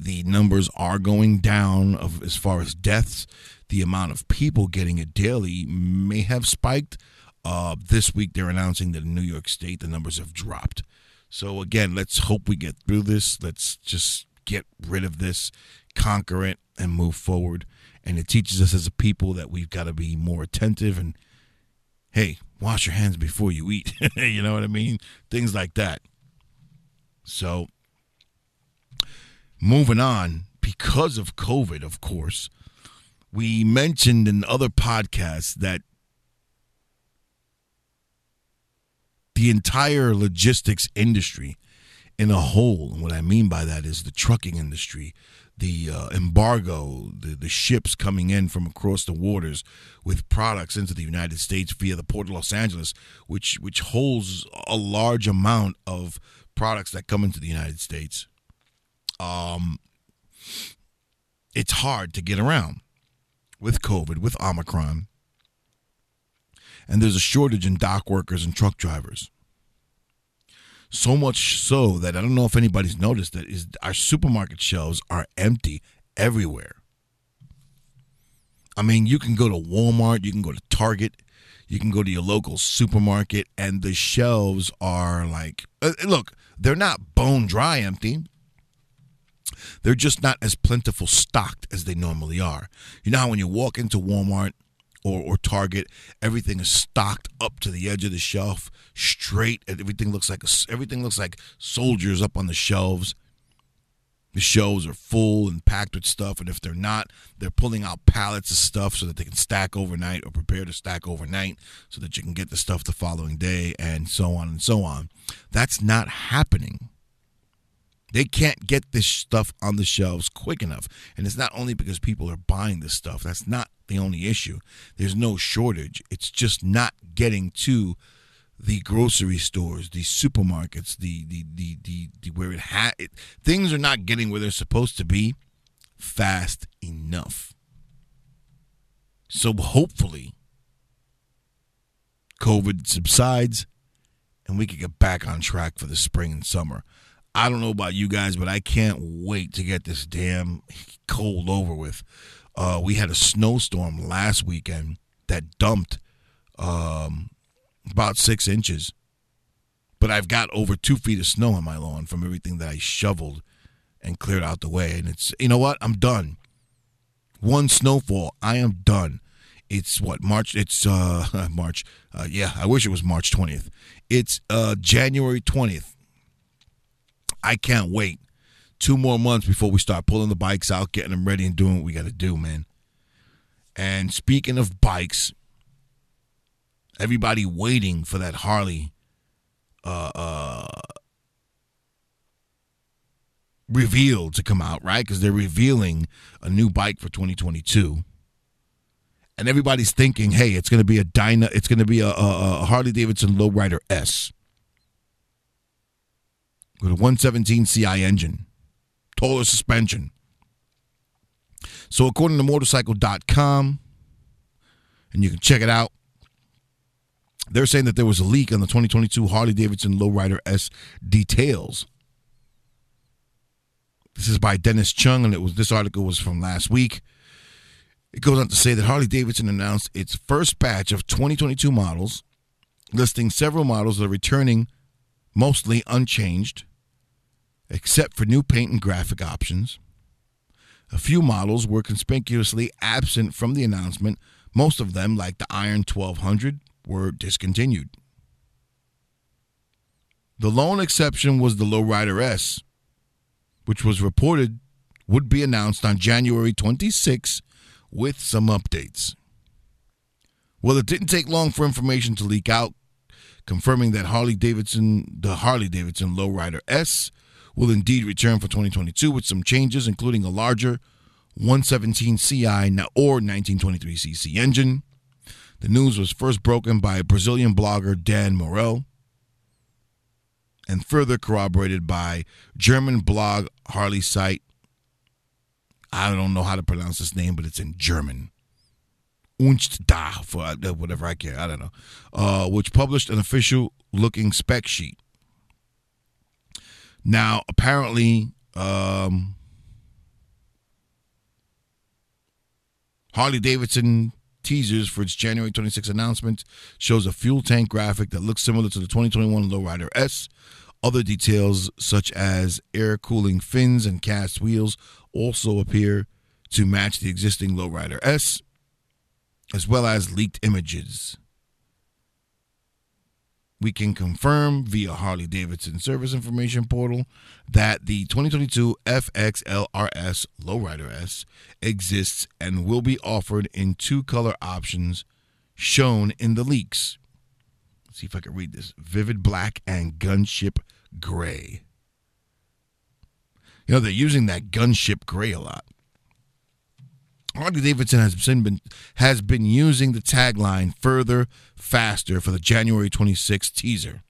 the 0.00 0.22
numbers 0.22 0.70
are 0.76 0.98
going 0.98 1.38
down 1.38 1.94
of 1.94 2.22
as 2.22 2.36
far 2.36 2.60
as 2.60 2.74
deaths. 2.74 3.26
The 3.68 3.82
amount 3.82 4.12
of 4.12 4.26
people 4.28 4.66
getting 4.66 4.98
it 4.98 5.12
daily 5.14 5.66
may 5.66 6.22
have 6.22 6.46
spiked. 6.46 6.96
Uh, 7.44 7.76
this 7.78 8.14
week, 8.14 8.32
they're 8.32 8.48
announcing 8.48 8.92
that 8.92 9.02
in 9.02 9.14
New 9.14 9.20
York 9.20 9.48
State, 9.48 9.80
the 9.80 9.88
numbers 9.88 10.18
have 10.18 10.32
dropped. 10.32 10.82
So, 11.28 11.60
again, 11.60 11.94
let's 11.94 12.18
hope 12.18 12.48
we 12.48 12.56
get 12.56 12.76
through 12.86 13.02
this. 13.02 13.42
Let's 13.42 13.76
just 13.76 14.26
get 14.44 14.66
rid 14.86 15.04
of 15.04 15.18
this, 15.18 15.52
conquer 15.94 16.44
it, 16.44 16.58
and 16.78 16.92
move 16.92 17.14
forward. 17.14 17.66
And 18.02 18.18
it 18.18 18.26
teaches 18.26 18.60
us 18.60 18.74
as 18.74 18.86
a 18.86 18.90
people 18.90 19.34
that 19.34 19.50
we've 19.50 19.70
got 19.70 19.84
to 19.84 19.92
be 19.92 20.16
more 20.16 20.42
attentive 20.42 20.98
and, 20.98 21.16
hey, 22.10 22.38
wash 22.60 22.86
your 22.86 22.94
hands 22.94 23.16
before 23.16 23.52
you 23.52 23.70
eat. 23.70 23.92
you 24.16 24.42
know 24.42 24.54
what 24.54 24.64
I 24.64 24.68
mean? 24.68 24.98
Things 25.30 25.54
like 25.54 25.74
that. 25.74 26.00
So, 27.22 27.68
moving 29.60 30.00
on, 30.00 30.44
because 30.60 31.18
of 31.18 31.36
COVID, 31.36 31.82
of 31.82 32.00
course, 32.00 32.48
we 33.32 33.64
mentioned 33.64 34.26
in 34.26 34.44
other 34.44 34.68
podcasts 34.68 35.54
that 35.54 35.82
the 39.34 39.50
entire 39.50 40.14
logistics 40.14 40.88
industry 40.94 41.56
in 42.18 42.30
a 42.30 42.40
whole, 42.40 42.90
and 42.92 43.02
what 43.02 43.12
I 43.12 43.22
mean 43.22 43.48
by 43.48 43.64
that 43.64 43.86
is 43.86 44.02
the 44.02 44.10
trucking 44.10 44.56
industry, 44.56 45.14
the 45.56 45.90
uh, 45.90 46.08
embargo, 46.10 47.10
the, 47.18 47.36
the 47.36 47.48
ships 47.48 47.94
coming 47.94 48.30
in 48.30 48.48
from 48.48 48.66
across 48.66 49.04
the 49.04 49.12
waters 49.12 49.64
with 50.04 50.28
products 50.28 50.76
into 50.76 50.92
the 50.92 51.02
United 51.02 51.38
States 51.38 51.72
via 51.72 51.96
the 51.96 52.02
port 52.02 52.28
of 52.28 52.34
Los 52.34 52.52
Angeles, 52.52 52.92
which 53.26 53.58
which 53.60 53.80
holds 53.80 54.46
a 54.66 54.76
large 54.76 55.28
amount 55.28 55.76
of 55.86 56.18
products 56.54 56.90
that 56.92 57.06
come 57.06 57.24
into 57.24 57.40
the 57.40 57.46
United 57.46 57.80
States. 57.80 58.26
Um, 59.20 59.78
it's 61.54 61.72
hard 61.72 62.14
to 62.14 62.22
get 62.22 62.38
around 62.38 62.80
with 63.60 63.82
COVID, 63.82 64.16
with 64.16 64.40
Omicron, 64.40 65.08
and 66.88 67.02
there's 67.02 67.16
a 67.16 67.20
shortage 67.20 67.66
in 67.66 67.74
dock 67.74 68.08
workers 68.08 68.44
and 68.44 68.56
truck 68.56 68.78
drivers. 68.78 69.30
So 70.88 71.18
much 71.18 71.58
so 71.58 71.98
that 71.98 72.16
I 72.16 72.22
don't 72.22 72.34
know 72.34 72.46
if 72.46 72.56
anybody's 72.56 72.98
noticed 72.98 73.34
that 73.34 73.46
is 73.46 73.66
our 73.82 73.92
supermarket 73.92 74.60
shelves 74.60 75.02
are 75.10 75.26
empty 75.36 75.82
everywhere. 76.16 76.76
I 78.76 78.82
mean, 78.82 79.04
you 79.04 79.18
can 79.18 79.34
go 79.34 79.50
to 79.50 79.54
Walmart, 79.54 80.24
you 80.24 80.32
can 80.32 80.42
go 80.42 80.52
to 80.52 80.60
Target, 80.70 81.12
you 81.68 81.78
can 81.78 81.90
go 81.90 82.02
to 82.02 82.10
your 82.10 82.22
local 82.22 82.56
supermarket, 82.56 83.48
and 83.58 83.82
the 83.82 83.92
shelves 83.92 84.72
are 84.80 85.26
like, 85.26 85.66
uh, 85.82 85.92
look, 86.04 86.32
they're 86.58 86.74
not 86.74 87.14
bone 87.14 87.46
dry 87.46 87.80
empty. 87.80 88.24
They're 89.82 89.94
just 89.94 90.22
not 90.22 90.38
as 90.42 90.54
plentiful 90.54 91.06
stocked 91.06 91.66
as 91.72 91.84
they 91.84 91.94
normally 91.94 92.40
are. 92.40 92.68
You 93.02 93.12
know 93.12 93.18
how 93.18 93.30
when 93.30 93.38
you 93.38 93.48
walk 93.48 93.78
into 93.78 93.98
Walmart 93.98 94.52
or, 95.04 95.20
or 95.20 95.36
Target, 95.36 95.86
everything 96.20 96.60
is 96.60 96.70
stocked 96.70 97.28
up 97.40 97.60
to 97.60 97.70
the 97.70 97.88
edge 97.88 98.04
of 98.04 98.12
the 98.12 98.18
shelf, 98.18 98.70
straight. 98.94 99.62
Everything 99.66 100.12
looks 100.12 100.28
like 100.28 100.42
everything 100.68 101.02
looks 101.02 101.18
like 101.18 101.38
soldiers 101.58 102.22
up 102.22 102.36
on 102.36 102.46
the 102.46 102.54
shelves. 102.54 103.14
The 104.32 104.40
shelves 104.40 104.86
are 104.86 104.94
full 104.94 105.48
and 105.48 105.64
packed 105.64 105.96
with 105.96 106.06
stuff, 106.06 106.38
and 106.38 106.48
if 106.48 106.60
they're 106.60 106.72
not, 106.72 107.10
they're 107.36 107.50
pulling 107.50 107.82
out 107.82 108.06
pallets 108.06 108.52
of 108.52 108.58
stuff 108.58 108.94
so 108.94 109.06
that 109.06 109.16
they 109.16 109.24
can 109.24 109.34
stack 109.34 109.76
overnight 109.76 110.24
or 110.24 110.30
prepare 110.30 110.64
to 110.64 110.72
stack 110.72 111.08
overnight 111.08 111.58
so 111.88 112.00
that 112.00 112.16
you 112.16 112.22
can 112.22 112.32
get 112.32 112.48
the 112.48 112.56
stuff 112.56 112.84
the 112.84 112.92
following 112.92 113.36
day, 113.36 113.74
and 113.78 114.08
so 114.08 114.36
on 114.36 114.48
and 114.48 114.62
so 114.62 114.84
on. 114.84 115.10
That's 115.50 115.82
not 115.82 116.08
happening. 116.08 116.90
They 118.12 118.24
can't 118.24 118.66
get 118.66 118.92
this 118.92 119.06
stuff 119.06 119.52
on 119.62 119.76
the 119.76 119.84
shelves 119.84 120.28
quick 120.28 120.62
enough. 120.62 120.88
And 121.16 121.26
it's 121.26 121.36
not 121.36 121.52
only 121.54 121.74
because 121.74 121.98
people 121.98 122.30
are 122.30 122.36
buying 122.36 122.80
this 122.80 122.94
stuff, 122.94 123.22
that's 123.22 123.46
not 123.46 123.68
the 123.88 123.98
only 123.98 124.26
issue. 124.26 124.58
There's 124.96 125.16
no 125.16 125.36
shortage. 125.36 126.02
It's 126.10 126.30
just 126.30 126.64
not 126.64 126.94
getting 127.14 127.50
to 127.52 127.96
the 128.58 128.80
grocery 128.80 129.38
stores, 129.38 129.90
the 129.90 130.02
supermarkets, 130.02 130.96
the 130.96 131.24
the 131.26 131.44
the 131.54 131.78
the, 131.82 132.08
the 132.20 132.30
where 132.30 132.52
it 132.52 132.60
had 132.60 132.92
it, 132.98 133.10
things 133.42 133.72
are 133.72 133.78
not 133.78 134.04
getting 134.04 134.30
where 134.30 134.40
they're 134.40 134.50
supposed 134.50 134.96
to 134.98 135.04
be 135.04 135.34
fast 135.96 136.66
enough. 136.82 137.54
So 139.28 139.52
hopefully 139.54 140.34
COVID 142.40 142.86
subsides 142.86 143.66
and 144.46 144.58
we 144.58 144.66
can 144.66 144.78
get 144.78 144.98
back 144.98 145.26
on 145.26 145.40
track 145.40 145.78
for 145.78 145.86
the 145.86 145.96
spring 145.96 146.32
and 146.32 146.44
summer. 146.44 146.82
I 147.34 147.48
don't 147.48 147.60
know 147.60 147.70
about 147.70 147.94
you 147.94 148.08
guys, 148.08 148.36
but 148.36 148.48
I 148.48 148.60
can't 148.60 148.98
wait 149.00 149.52
to 149.54 149.62
get 149.62 149.84
this 149.84 150.04
damn 150.04 150.62
cold 151.06 151.48
over 151.48 151.74
with. 151.74 152.02
Uh, 152.56 152.80
we 152.82 152.94
had 152.94 153.10
a 153.10 153.14
snowstorm 153.14 154.08
last 154.08 154.44
weekend 154.44 154.98
that 155.28 155.58
dumped 155.58 155.98
um, 156.58 157.30
about 157.90 158.16
six 158.16 158.48
inches, 158.48 158.92
but 160.00 160.10
I've 160.10 160.28
got 160.28 160.50
over 160.52 160.74
two 160.76 160.96
feet 160.96 161.20
of 161.20 161.26
snow 161.26 161.52
on 161.52 161.64
my 161.64 161.76
lawn 161.76 162.06
from 162.06 162.24
everything 162.24 162.58
that 162.58 162.68
I 162.68 162.78
shoveled 162.78 163.42
and 164.02 164.18
cleared 164.18 164.42
out 164.42 164.60
the 164.60 164.68
way. 164.68 164.98
And 164.98 165.08
it's, 165.08 165.32
you 165.38 165.48
know 165.48 165.58
what? 165.58 165.78
I'm 165.80 165.94
done. 165.94 166.36
One 167.40 167.68
snowfall, 167.68 168.34
I 168.42 168.56
am 168.56 168.78
done. 168.84 169.20
It's 169.70 170.00
what 170.00 170.20
March? 170.20 170.56
It's 170.56 170.84
uh 170.84 171.48
March. 171.50 171.84
Uh, 172.12 172.26
yeah, 172.28 172.50
I 172.56 172.66
wish 172.66 172.84
it 172.84 172.90
was 172.90 173.04
March 173.04 173.30
20th. 173.30 173.68
It's 174.10 174.40
uh 174.50 174.74
January 174.78 175.40
20th. 175.40 175.94
I 177.42 177.56
can't 177.56 177.90
wait. 177.90 178.20
Two 178.78 178.96
more 178.96 179.18
months 179.18 179.46
before 179.46 179.70
we 179.70 179.78
start 179.78 180.06
pulling 180.06 180.28
the 180.30 180.36
bikes 180.36 180.70
out, 180.70 180.92
getting 180.92 181.10
them 181.10 181.26
ready, 181.26 181.44
and 181.46 181.54
doing 181.54 181.76
what 181.76 181.84
we 181.84 181.92
got 181.92 182.06
to 182.06 182.12
do, 182.12 182.36
man. 182.36 182.64
And 183.76 184.12
speaking 184.12 184.58
of 184.58 184.80
bikes, 184.80 185.32
everybody 186.98 187.44
waiting 187.46 188.04
for 188.04 188.18
that 188.18 188.36
Harley 188.36 188.92
uh, 189.84 190.10
uh, 190.14 190.80
reveal 193.68 194.30
to 194.30 194.42
come 194.42 194.60
out, 194.60 194.82
right? 194.84 195.04
Because 195.06 195.20
they're 195.20 195.32
revealing 195.32 196.06
a 196.42 196.50
new 196.50 196.70
bike 196.70 196.98
for 196.98 197.08
2022. 197.08 198.04
and 199.38 199.48
everybody's 199.48 199.92
thinking, 199.92 200.32
hey, 200.32 200.50
it's 200.50 200.68
going 200.68 200.80
to 200.80 200.84
be 200.84 200.98
a 200.98 201.04
Dyna, 201.04 201.48
it's 201.52 201.66
going 201.66 201.78
to 201.78 201.86
be 201.86 202.00
a, 202.00 202.08
a, 202.08 202.60
a 202.62 202.64
Harley 202.66 202.92
Davidson 202.92 203.30
Lowrider 203.30 203.78
S 203.88 204.32
with 206.80 206.90
a 206.90 206.94
117 206.94 207.64
CI 207.66 208.04
engine, 208.04 208.46
taller 209.16 209.44
suspension. 209.44 210.10
So, 211.90 212.06
according 212.06 212.38
to 212.38 212.44
motorcycle.com, 212.44 213.78
and 215.12 215.24
you 215.24 215.30
can 215.30 215.38
check 215.40 215.60
it 215.60 215.68
out, 215.68 215.92
they're 217.50 217.66
saying 217.66 217.84
that 217.86 217.96
there 217.96 218.06
was 218.06 218.20
a 218.20 218.24
leak 218.24 218.52
on 218.52 218.60
the 218.60 218.66
2022 218.66 219.26
Harley 219.26 219.52
Davidson 219.52 219.98
Lowrider 219.98 220.38
S 220.46 220.70
details. 221.06 221.86
This 224.14 224.28
is 224.28 224.38
by 224.38 224.56
Dennis 224.56 224.92
Chung, 224.92 225.24
and 225.24 225.34
it 225.34 225.42
was 225.42 225.54
this 225.54 225.72
article 225.72 226.04
was 226.04 226.18
from 226.18 226.40
last 226.40 226.70
week. 226.70 227.00
It 228.12 228.20
goes 228.20 228.38
on 228.38 228.48
to 228.48 228.56
say 228.56 228.74
that 228.74 228.84
Harley 228.84 229.06
Davidson 229.06 229.48
announced 229.48 229.90
its 229.94 230.14
first 230.14 230.58
batch 230.58 230.92
of 230.92 231.06
2022 231.06 231.70
models, 231.70 232.22
listing 232.92 233.30
several 233.30 233.64
models 233.64 233.98
that 233.98 234.06
are 234.06 234.08
returning 234.08 234.68
mostly 235.34 235.82
unchanged, 235.86 236.64
except 237.70 238.16
for 238.16 238.24
new 238.24 238.42
paint 238.42 238.72
and 238.72 238.80
graphic 238.80 239.22
options. 239.22 239.78
A 240.92 240.98
few 240.98 241.22
models 241.22 241.66
were 241.66 241.82
conspicuously 241.82 242.70
absent 242.80 243.34
from 243.34 243.54
the 243.54 243.62
announcement. 243.62 244.18
Most 244.54 244.80
of 244.80 244.92
them, 244.92 245.16
like 245.16 245.38
the 245.38 245.46
Iron 245.48 245.84
1200, 245.90 246.60
were 246.86 247.12
discontinued. 247.12 247.90
The 250.38 250.50
lone 250.50 250.80
exception 250.80 251.38
was 251.38 251.56
the 251.56 251.64
Lowrider 251.64 252.20
S, 252.20 252.60
which 253.66 253.84
was 253.84 254.02
reported 254.02 254.58
would 255.06 255.28
be 255.28 255.42
announced 255.42 255.84
on 255.84 255.98
January 255.98 256.52
26 256.52 257.42
with 257.90 258.18
some 258.18 258.46
updates. 258.48 259.14
Well, 260.62 260.78
it 260.78 260.86
didn't 260.86 261.08
take 261.08 261.28
long 261.28 261.50
for 261.50 261.64
information 261.64 262.14
to 262.16 262.24
leak 262.24 262.48
out, 262.48 262.74
confirming 263.46 263.92
that 263.92 264.06
Harley 264.06 264.34
Davidson, 264.34 265.18
the 265.20 265.36
Harley 265.36 265.68
Davidson 265.68 266.16
Lowrider 266.16 266.60
S, 266.68 267.10
will 267.60 267.70
indeed 267.70 268.04
return 268.04 268.38
for 268.38 268.48
2022 268.48 269.10
with 269.10 269.26
some 269.26 269.42
changes, 269.42 269.86
including 269.86 270.24
a 270.24 270.30
larger 270.30 270.80
117 271.34 272.16
CI 272.16 272.46
or 272.94 273.20
1923cc 273.20 274.34
engine. 274.36 274.82
The 275.60 275.68
news 275.68 275.98
was 275.98 276.10
first 276.10 276.42
broken 276.42 276.80
by 276.80 277.02
Brazilian 277.02 277.54
blogger 277.54 278.02
Dan 278.02 278.34
Morel 278.34 278.86
and 280.66 280.86
further 280.86 281.18
corroborated 281.18 281.86
by 281.86 282.24
German 282.56 283.00
blog 283.00 283.48
Harley 283.68 284.00
site. 284.00 284.40
I 285.92 286.14
don't 286.14 286.32
know 286.32 286.44
how 286.44 286.56
to 286.56 286.62
pronounce 286.62 286.98
this 286.98 287.14
name, 287.14 287.34
but 287.34 287.44
it's 287.44 287.60
in 287.60 287.74
German. 287.76 288.30
Unst 289.38 289.84
da 289.84 290.22
for 290.22 290.44
uh, 290.44 290.72
whatever 290.72 291.04
I 291.04 291.12
care. 291.12 291.38
I 291.38 291.46
don't 291.46 291.60
know. 291.60 291.72
Uh, 292.10 292.48
which 292.48 292.72
published 292.72 293.10
an 293.10 293.18
official 293.18 293.74
looking 293.92 294.32
spec 294.32 294.66
sheet. 294.66 294.96
Now, 297.04 297.42
apparently, 297.48 298.32
um, 298.54 299.34
Harley 303.14 303.40
Davidson 303.40 304.12
teasers 304.42 304.88
for 304.88 305.02
its 305.02 305.14
January 305.14 305.50
26 305.50 305.88
announcement 305.88 306.44
shows 306.78 307.06
a 307.06 307.12
fuel 307.12 307.42
tank 307.42 307.68
graphic 307.68 308.10
that 308.10 308.22
looks 308.22 308.42
similar 308.42 308.68
to 308.70 308.78
the 308.78 308.86
2021 308.86 309.50
Lowrider 309.50 309.88
S. 309.94 310.28
Other 310.82 311.02
details, 311.02 311.70
such 311.78 312.10
as 312.12 312.60
air 312.72 312.96
cooling 312.96 313.40
fins 313.40 313.84
and 313.84 314.00
cast 314.00 314.40
wheels, 314.40 314.76
also 315.12 315.58
appear 315.58 316.06
to 316.50 316.64
match 316.64 317.00
the 317.00 317.10
existing 317.10 317.50
Lowrider 317.50 317.98
S, 318.02 318.40
as 319.52 319.68
well 319.68 319.86
as 319.86 320.14
leaked 320.16 320.40
images. 320.42 321.18
We 323.60 323.72
can 323.72 323.92
confirm 323.92 324.64
via 324.64 324.94
Harley 324.94 325.26
Davidson 325.26 325.80
Service 325.80 326.14
Information 326.14 326.64
Portal 326.64 327.04
that 327.46 327.84
the 327.84 328.06
2022 328.06 328.74
FXLRS 328.86 330.26
Lowrider 330.42 330.90
S 330.90 331.26
exists 331.60 332.26
and 332.40 332.64
will 332.64 332.80
be 332.80 332.98
offered 333.00 333.50
in 333.52 333.74
two 333.74 334.02
color 334.02 334.34
options 334.40 335.04
shown 335.54 336.12
in 336.18 336.36
the 336.36 336.42
leaks. 336.42 336.96
Let's 337.86 337.98
see 337.98 338.06
if 338.06 338.16
I 338.16 338.20
can 338.20 338.34
read 338.34 338.52
this 338.52 338.72
Vivid 338.78 339.22
Black 339.22 339.60
and 339.66 339.98
Gunship 339.98 340.60
Gray. 340.98 341.60
You 343.66 343.74
know, 343.74 343.80
they're 343.80 343.92
using 343.92 344.26
that 344.26 344.50
gunship 344.50 345.06
gray 345.06 345.32
a 345.32 345.38
lot. 345.38 345.64
Harley 347.40 347.60
Davidson 347.60 348.00
has 348.00 348.14
been 348.14 348.60
has 348.96 349.22
been 349.22 349.44
using 349.44 349.92
the 349.92 350.00
tagline 350.00 350.74
"further, 350.78 351.26
faster" 351.56 352.20
for 352.20 352.30
the 352.30 352.38
January 352.38 352.90
26th 352.90 353.54
teaser, 353.54 354.02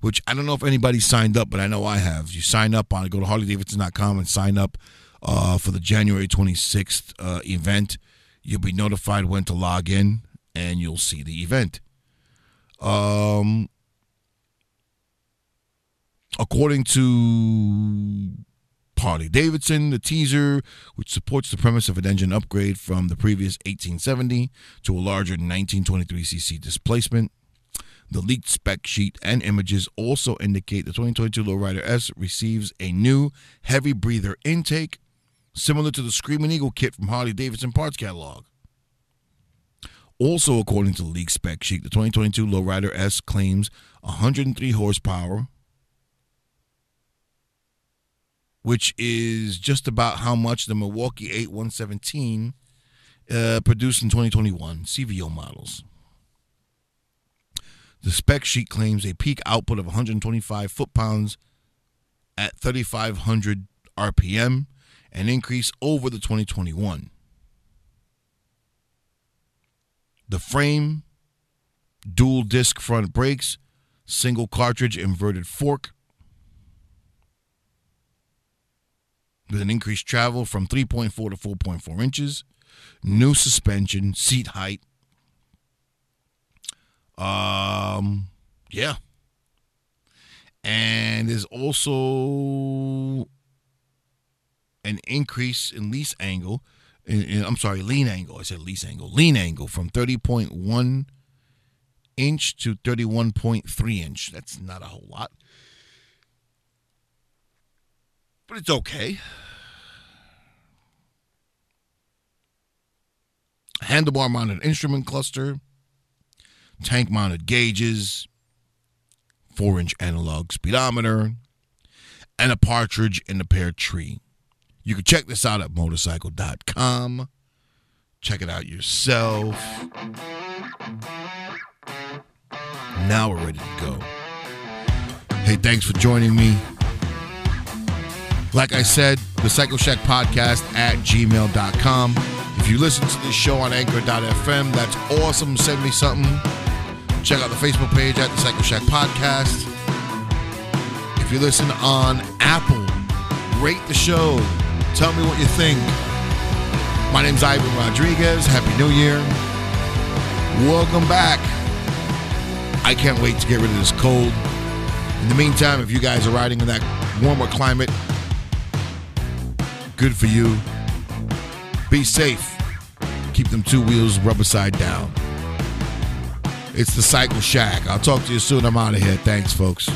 which 0.00 0.22
I 0.26 0.34
don't 0.34 0.46
know 0.46 0.54
if 0.54 0.64
anybody 0.64 1.00
signed 1.00 1.36
up, 1.36 1.50
but 1.50 1.60
I 1.60 1.66
know 1.66 1.84
I 1.84 1.98
have. 1.98 2.32
You 2.32 2.40
sign 2.40 2.74
up 2.74 2.92
on 2.92 3.06
go 3.08 3.20
to 3.20 3.26
HarleyDavidson.com 3.26 4.18
and 4.18 4.28
sign 4.28 4.56
up 4.56 4.78
uh, 5.22 5.58
for 5.58 5.70
the 5.70 5.80
January 5.80 6.26
26th 6.26 7.12
uh, 7.18 7.40
event. 7.44 7.98
You'll 8.42 8.60
be 8.60 8.72
notified 8.72 9.26
when 9.26 9.44
to 9.44 9.54
log 9.54 9.90
in, 9.90 10.22
and 10.54 10.78
you'll 10.78 10.98
see 10.98 11.22
the 11.22 11.42
event. 11.42 11.80
Um, 12.80 13.68
according 16.38 16.84
to 16.84 18.34
Harley 19.04 19.28
Davidson, 19.28 19.90
the 19.90 19.98
teaser, 19.98 20.62
which 20.94 21.12
supports 21.12 21.50
the 21.50 21.58
premise 21.58 21.90
of 21.90 21.98
an 21.98 22.06
engine 22.06 22.32
upgrade 22.32 22.80
from 22.80 23.08
the 23.08 23.16
previous 23.16 23.58
1870 23.66 24.50
to 24.82 24.96
a 24.96 24.98
larger 24.98 25.36
1923cc 25.36 26.58
displacement. 26.58 27.30
The 28.10 28.22
leaked 28.22 28.48
spec 28.48 28.86
sheet 28.86 29.18
and 29.20 29.42
images 29.42 29.90
also 29.96 30.36
indicate 30.40 30.86
the 30.86 30.92
2022 30.92 31.44
Lowrider 31.44 31.82
S 31.84 32.10
receives 32.16 32.72
a 32.80 32.92
new 32.92 33.30
heavy 33.64 33.92
breather 33.92 34.36
intake, 34.42 35.00
similar 35.54 35.90
to 35.90 36.00
the 36.00 36.10
Screaming 36.10 36.50
Eagle 36.50 36.70
kit 36.70 36.94
from 36.94 37.08
Harley 37.08 37.34
Davidson 37.34 37.72
parts 37.72 37.98
catalog. 37.98 38.46
Also, 40.18 40.58
according 40.58 40.94
to 40.94 41.02
the 41.02 41.08
leaked 41.08 41.32
spec 41.32 41.62
sheet, 41.62 41.82
the 41.82 41.90
2022 41.90 42.46
Lowrider 42.46 42.90
S 42.94 43.20
claims 43.20 43.70
103 44.00 44.70
horsepower, 44.70 45.48
which 48.64 48.94
is 48.96 49.58
just 49.58 49.86
about 49.86 50.20
how 50.20 50.34
much 50.34 50.64
the 50.64 50.74
Milwaukee 50.74 51.30
8117 51.30 52.54
uh, 53.30 53.60
produced 53.62 54.02
in 54.02 54.08
2021 54.08 54.84
CVO 54.84 55.30
models. 55.30 55.84
The 58.02 58.10
spec 58.10 58.46
sheet 58.46 58.70
claims 58.70 59.04
a 59.04 59.12
peak 59.12 59.40
output 59.44 59.78
of 59.78 59.84
125 59.84 60.72
foot 60.72 60.94
pounds 60.94 61.36
at 62.38 62.56
3,500 62.56 63.66
RPM, 63.98 64.66
an 65.12 65.28
increase 65.28 65.70
over 65.82 66.08
the 66.08 66.18
2021. 66.18 67.10
The 70.26 70.38
frame, 70.38 71.02
dual 72.10 72.44
disc 72.44 72.80
front 72.80 73.12
brakes, 73.12 73.58
single 74.06 74.46
cartridge 74.46 74.96
inverted 74.96 75.46
fork, 75.46 75.90
with 79.54 79.62
an 79.62 79.70
increased 79.70 80.04
travel 80.04 80.44
from 80.44 80.66
3.4 80.66 81.14
to 81.30 81.36
4.4 81.36 82.02
inches, 82.02 82.42
new 83.04 83.34
suspension, 83.34 84.12
seat 84.12 84.48
height. 84.48 84.80
Um, 87.16 88.26
yeah. 88.68 88.96
And 90.64 91.28
there's 91.28 91.44
also 91.44 93.28
an 94.82 94.98
increase 95.06 95.70
in 95.70 95.92
lease 95.92 96.16
angle. 96.18 96.64
In, 97.06 97.22
in, 97.22 97.44
I'm 97.44 97.56
sorry, 97.56 97.80
lean 97.80 98.08
angle. 98.08 98.38
I 98.38 98.42
said 98.42 98.58
lease 98.58 98.84
angle. 98.84 99.08
Lean 99.08 99.36
angle 99.36 99.68
from 99.68 99.88
30.1 99.88 101.06
inch 102.16 102.56
to 102.56 102.74
31.3 102.74 103.98
inch. 104.00 104.32
That's 104.32 104.58
not 104.58 104.82
a 104.82 104.86
whole 104.86 105.06
lot. 105.08 105.30
but 108.54 108.60
it's 108.60 108.70
okay. 108.70 109.18
Handlebar 113.94 114.28
mounted 114.28 114.64
instrument 114.64 115.06
cluster, 115.06 115.60
tank 116.82 117.12
mounted 117.12 117.46
gauges, 117.46 118.26
4 119.54 119.78
inch 119.78 119.94
analog 120.00 120.50
speedometer, 120.50 121.34
and 122.36 122.50
a 122.50 122.56
partridge 122.56 123.22
in 123.28 123.38
the 123.38 123.44
pear 123.44 123.70
tree. 123.70 124.18
You 124.82 124.96
can 124.96 125.04
check 125.04 125.26
this 125.26 125.46
out 125.46 125.60
at 125.60 125.76
motorcycle.com. 125.76 127.28
Check 128.20 128.42
it 128.42 128.50
out 128.50 128.66
yourself. 128.66 129.54
Now 133.06 133.30
we're 133.30 133.44
ready 133.44 133.58
to 133.58 133.80
go. 133.80 133.98
Hey, 135.44 135.54
thanks 135.54 135.86
for 135.86 135.92
joining 135.92 136.34
me. 136.34 136.58
Like 138.52 138.72
I 138.72 138.82
said, 138.82 139.18
the 139.36 139.48
Cycle 139.48 139.78
Shack 139.78 139.98
podcast 139.98 140.64
at 140.74 140.96
gmail.com. 140.96 142.43
If 142.64 142.70
you 142.70 142.78
listen 142.78 143.06
to 143.06 143.18
this 143.20 143.34
show 143.34 143.58
on 143.58 143.74
Anchor.fm, 143.74 144.72
that's 144.72 144.96
awesome. 145.20 145.54
Send 145.54 145.82
me 145.82 145.90
something. 145.90 146.24
Check 147.22 147.42
out 147.42 147.50
the 147.50 147.56
Facebook 147.56 147.94
page 147.94 148.18
at 148.18 148.30
the 148.30 148.36
Cycle 148.38 148.62
Shack 148.62 148.80
Podcast. 148.84 149.70
If 151.20 151.30
you 151.30 151.40
listen 151.40 151.70
on 151.82 152.22
Apple, 152.40 152.80
rate 153.62 153.86
the 153.86 153.92
show. 153.92 154.38
Tell 154.94 155.12
me 155.12 155.26
what 155.26 155.38
you 155.38 155.44
think. 155.44 155.78
My 157.12 157.20
name's 157.22 157.42
Ivan 157.42 157.66
Rodriguez. 157.76 158.46
Happy 158.46 158.74
New 158.78 158.88
Year. 158.88 159.18
Welcome 160.66 161.06
back. 161.06 161.40
I 162.82 162.94
can't 162.94 163.20
wait 163.20 163.38
to 163.40 163.46
get 163.46 163.60
rid 163.60 163.68
of 163.68 163.76
this 163.76 163.92
cold. 163.92 164.32
In 165.20 165.28
the 165.28 165.34
meantime, 165.36 165.82
if 165.82 165.90
you 165.90 166.00
guys 166.00 166.26
are 166.26 166.30
riding 166.30 166.62
in 166.62 166.66
that 166.68 166.82
warmer 167.22 167.46
climate, 167.48 167.90
good 169.98 170.16
for 170.16 170.24
you. 170.24 170.56
Be 171.90 172.02
safe. 172.04 172.53
Keep 173.34 173.48
them 173.48 173.62
two 173.62 173.82
wheels 173.82 174.18
rubber 174.20 174.44
side 174.44 174.78
down. 174.78 175.12
It's 176.72 176.94
the 176.94 177.02
Cycle 177.02 177.40
Shack. 177.40 177.86
I'll 177.88 177.98
talk 177.98 178.24
to 178.24 178.32
you 178.32 178.38
soon. 178.38 178.64
I'm 178.64 178.76
out 178.76 178.94
of 178.94 179.02
here. 179.02 179.16
Thanks, 179.16 179.52
folks. 179.52 179.88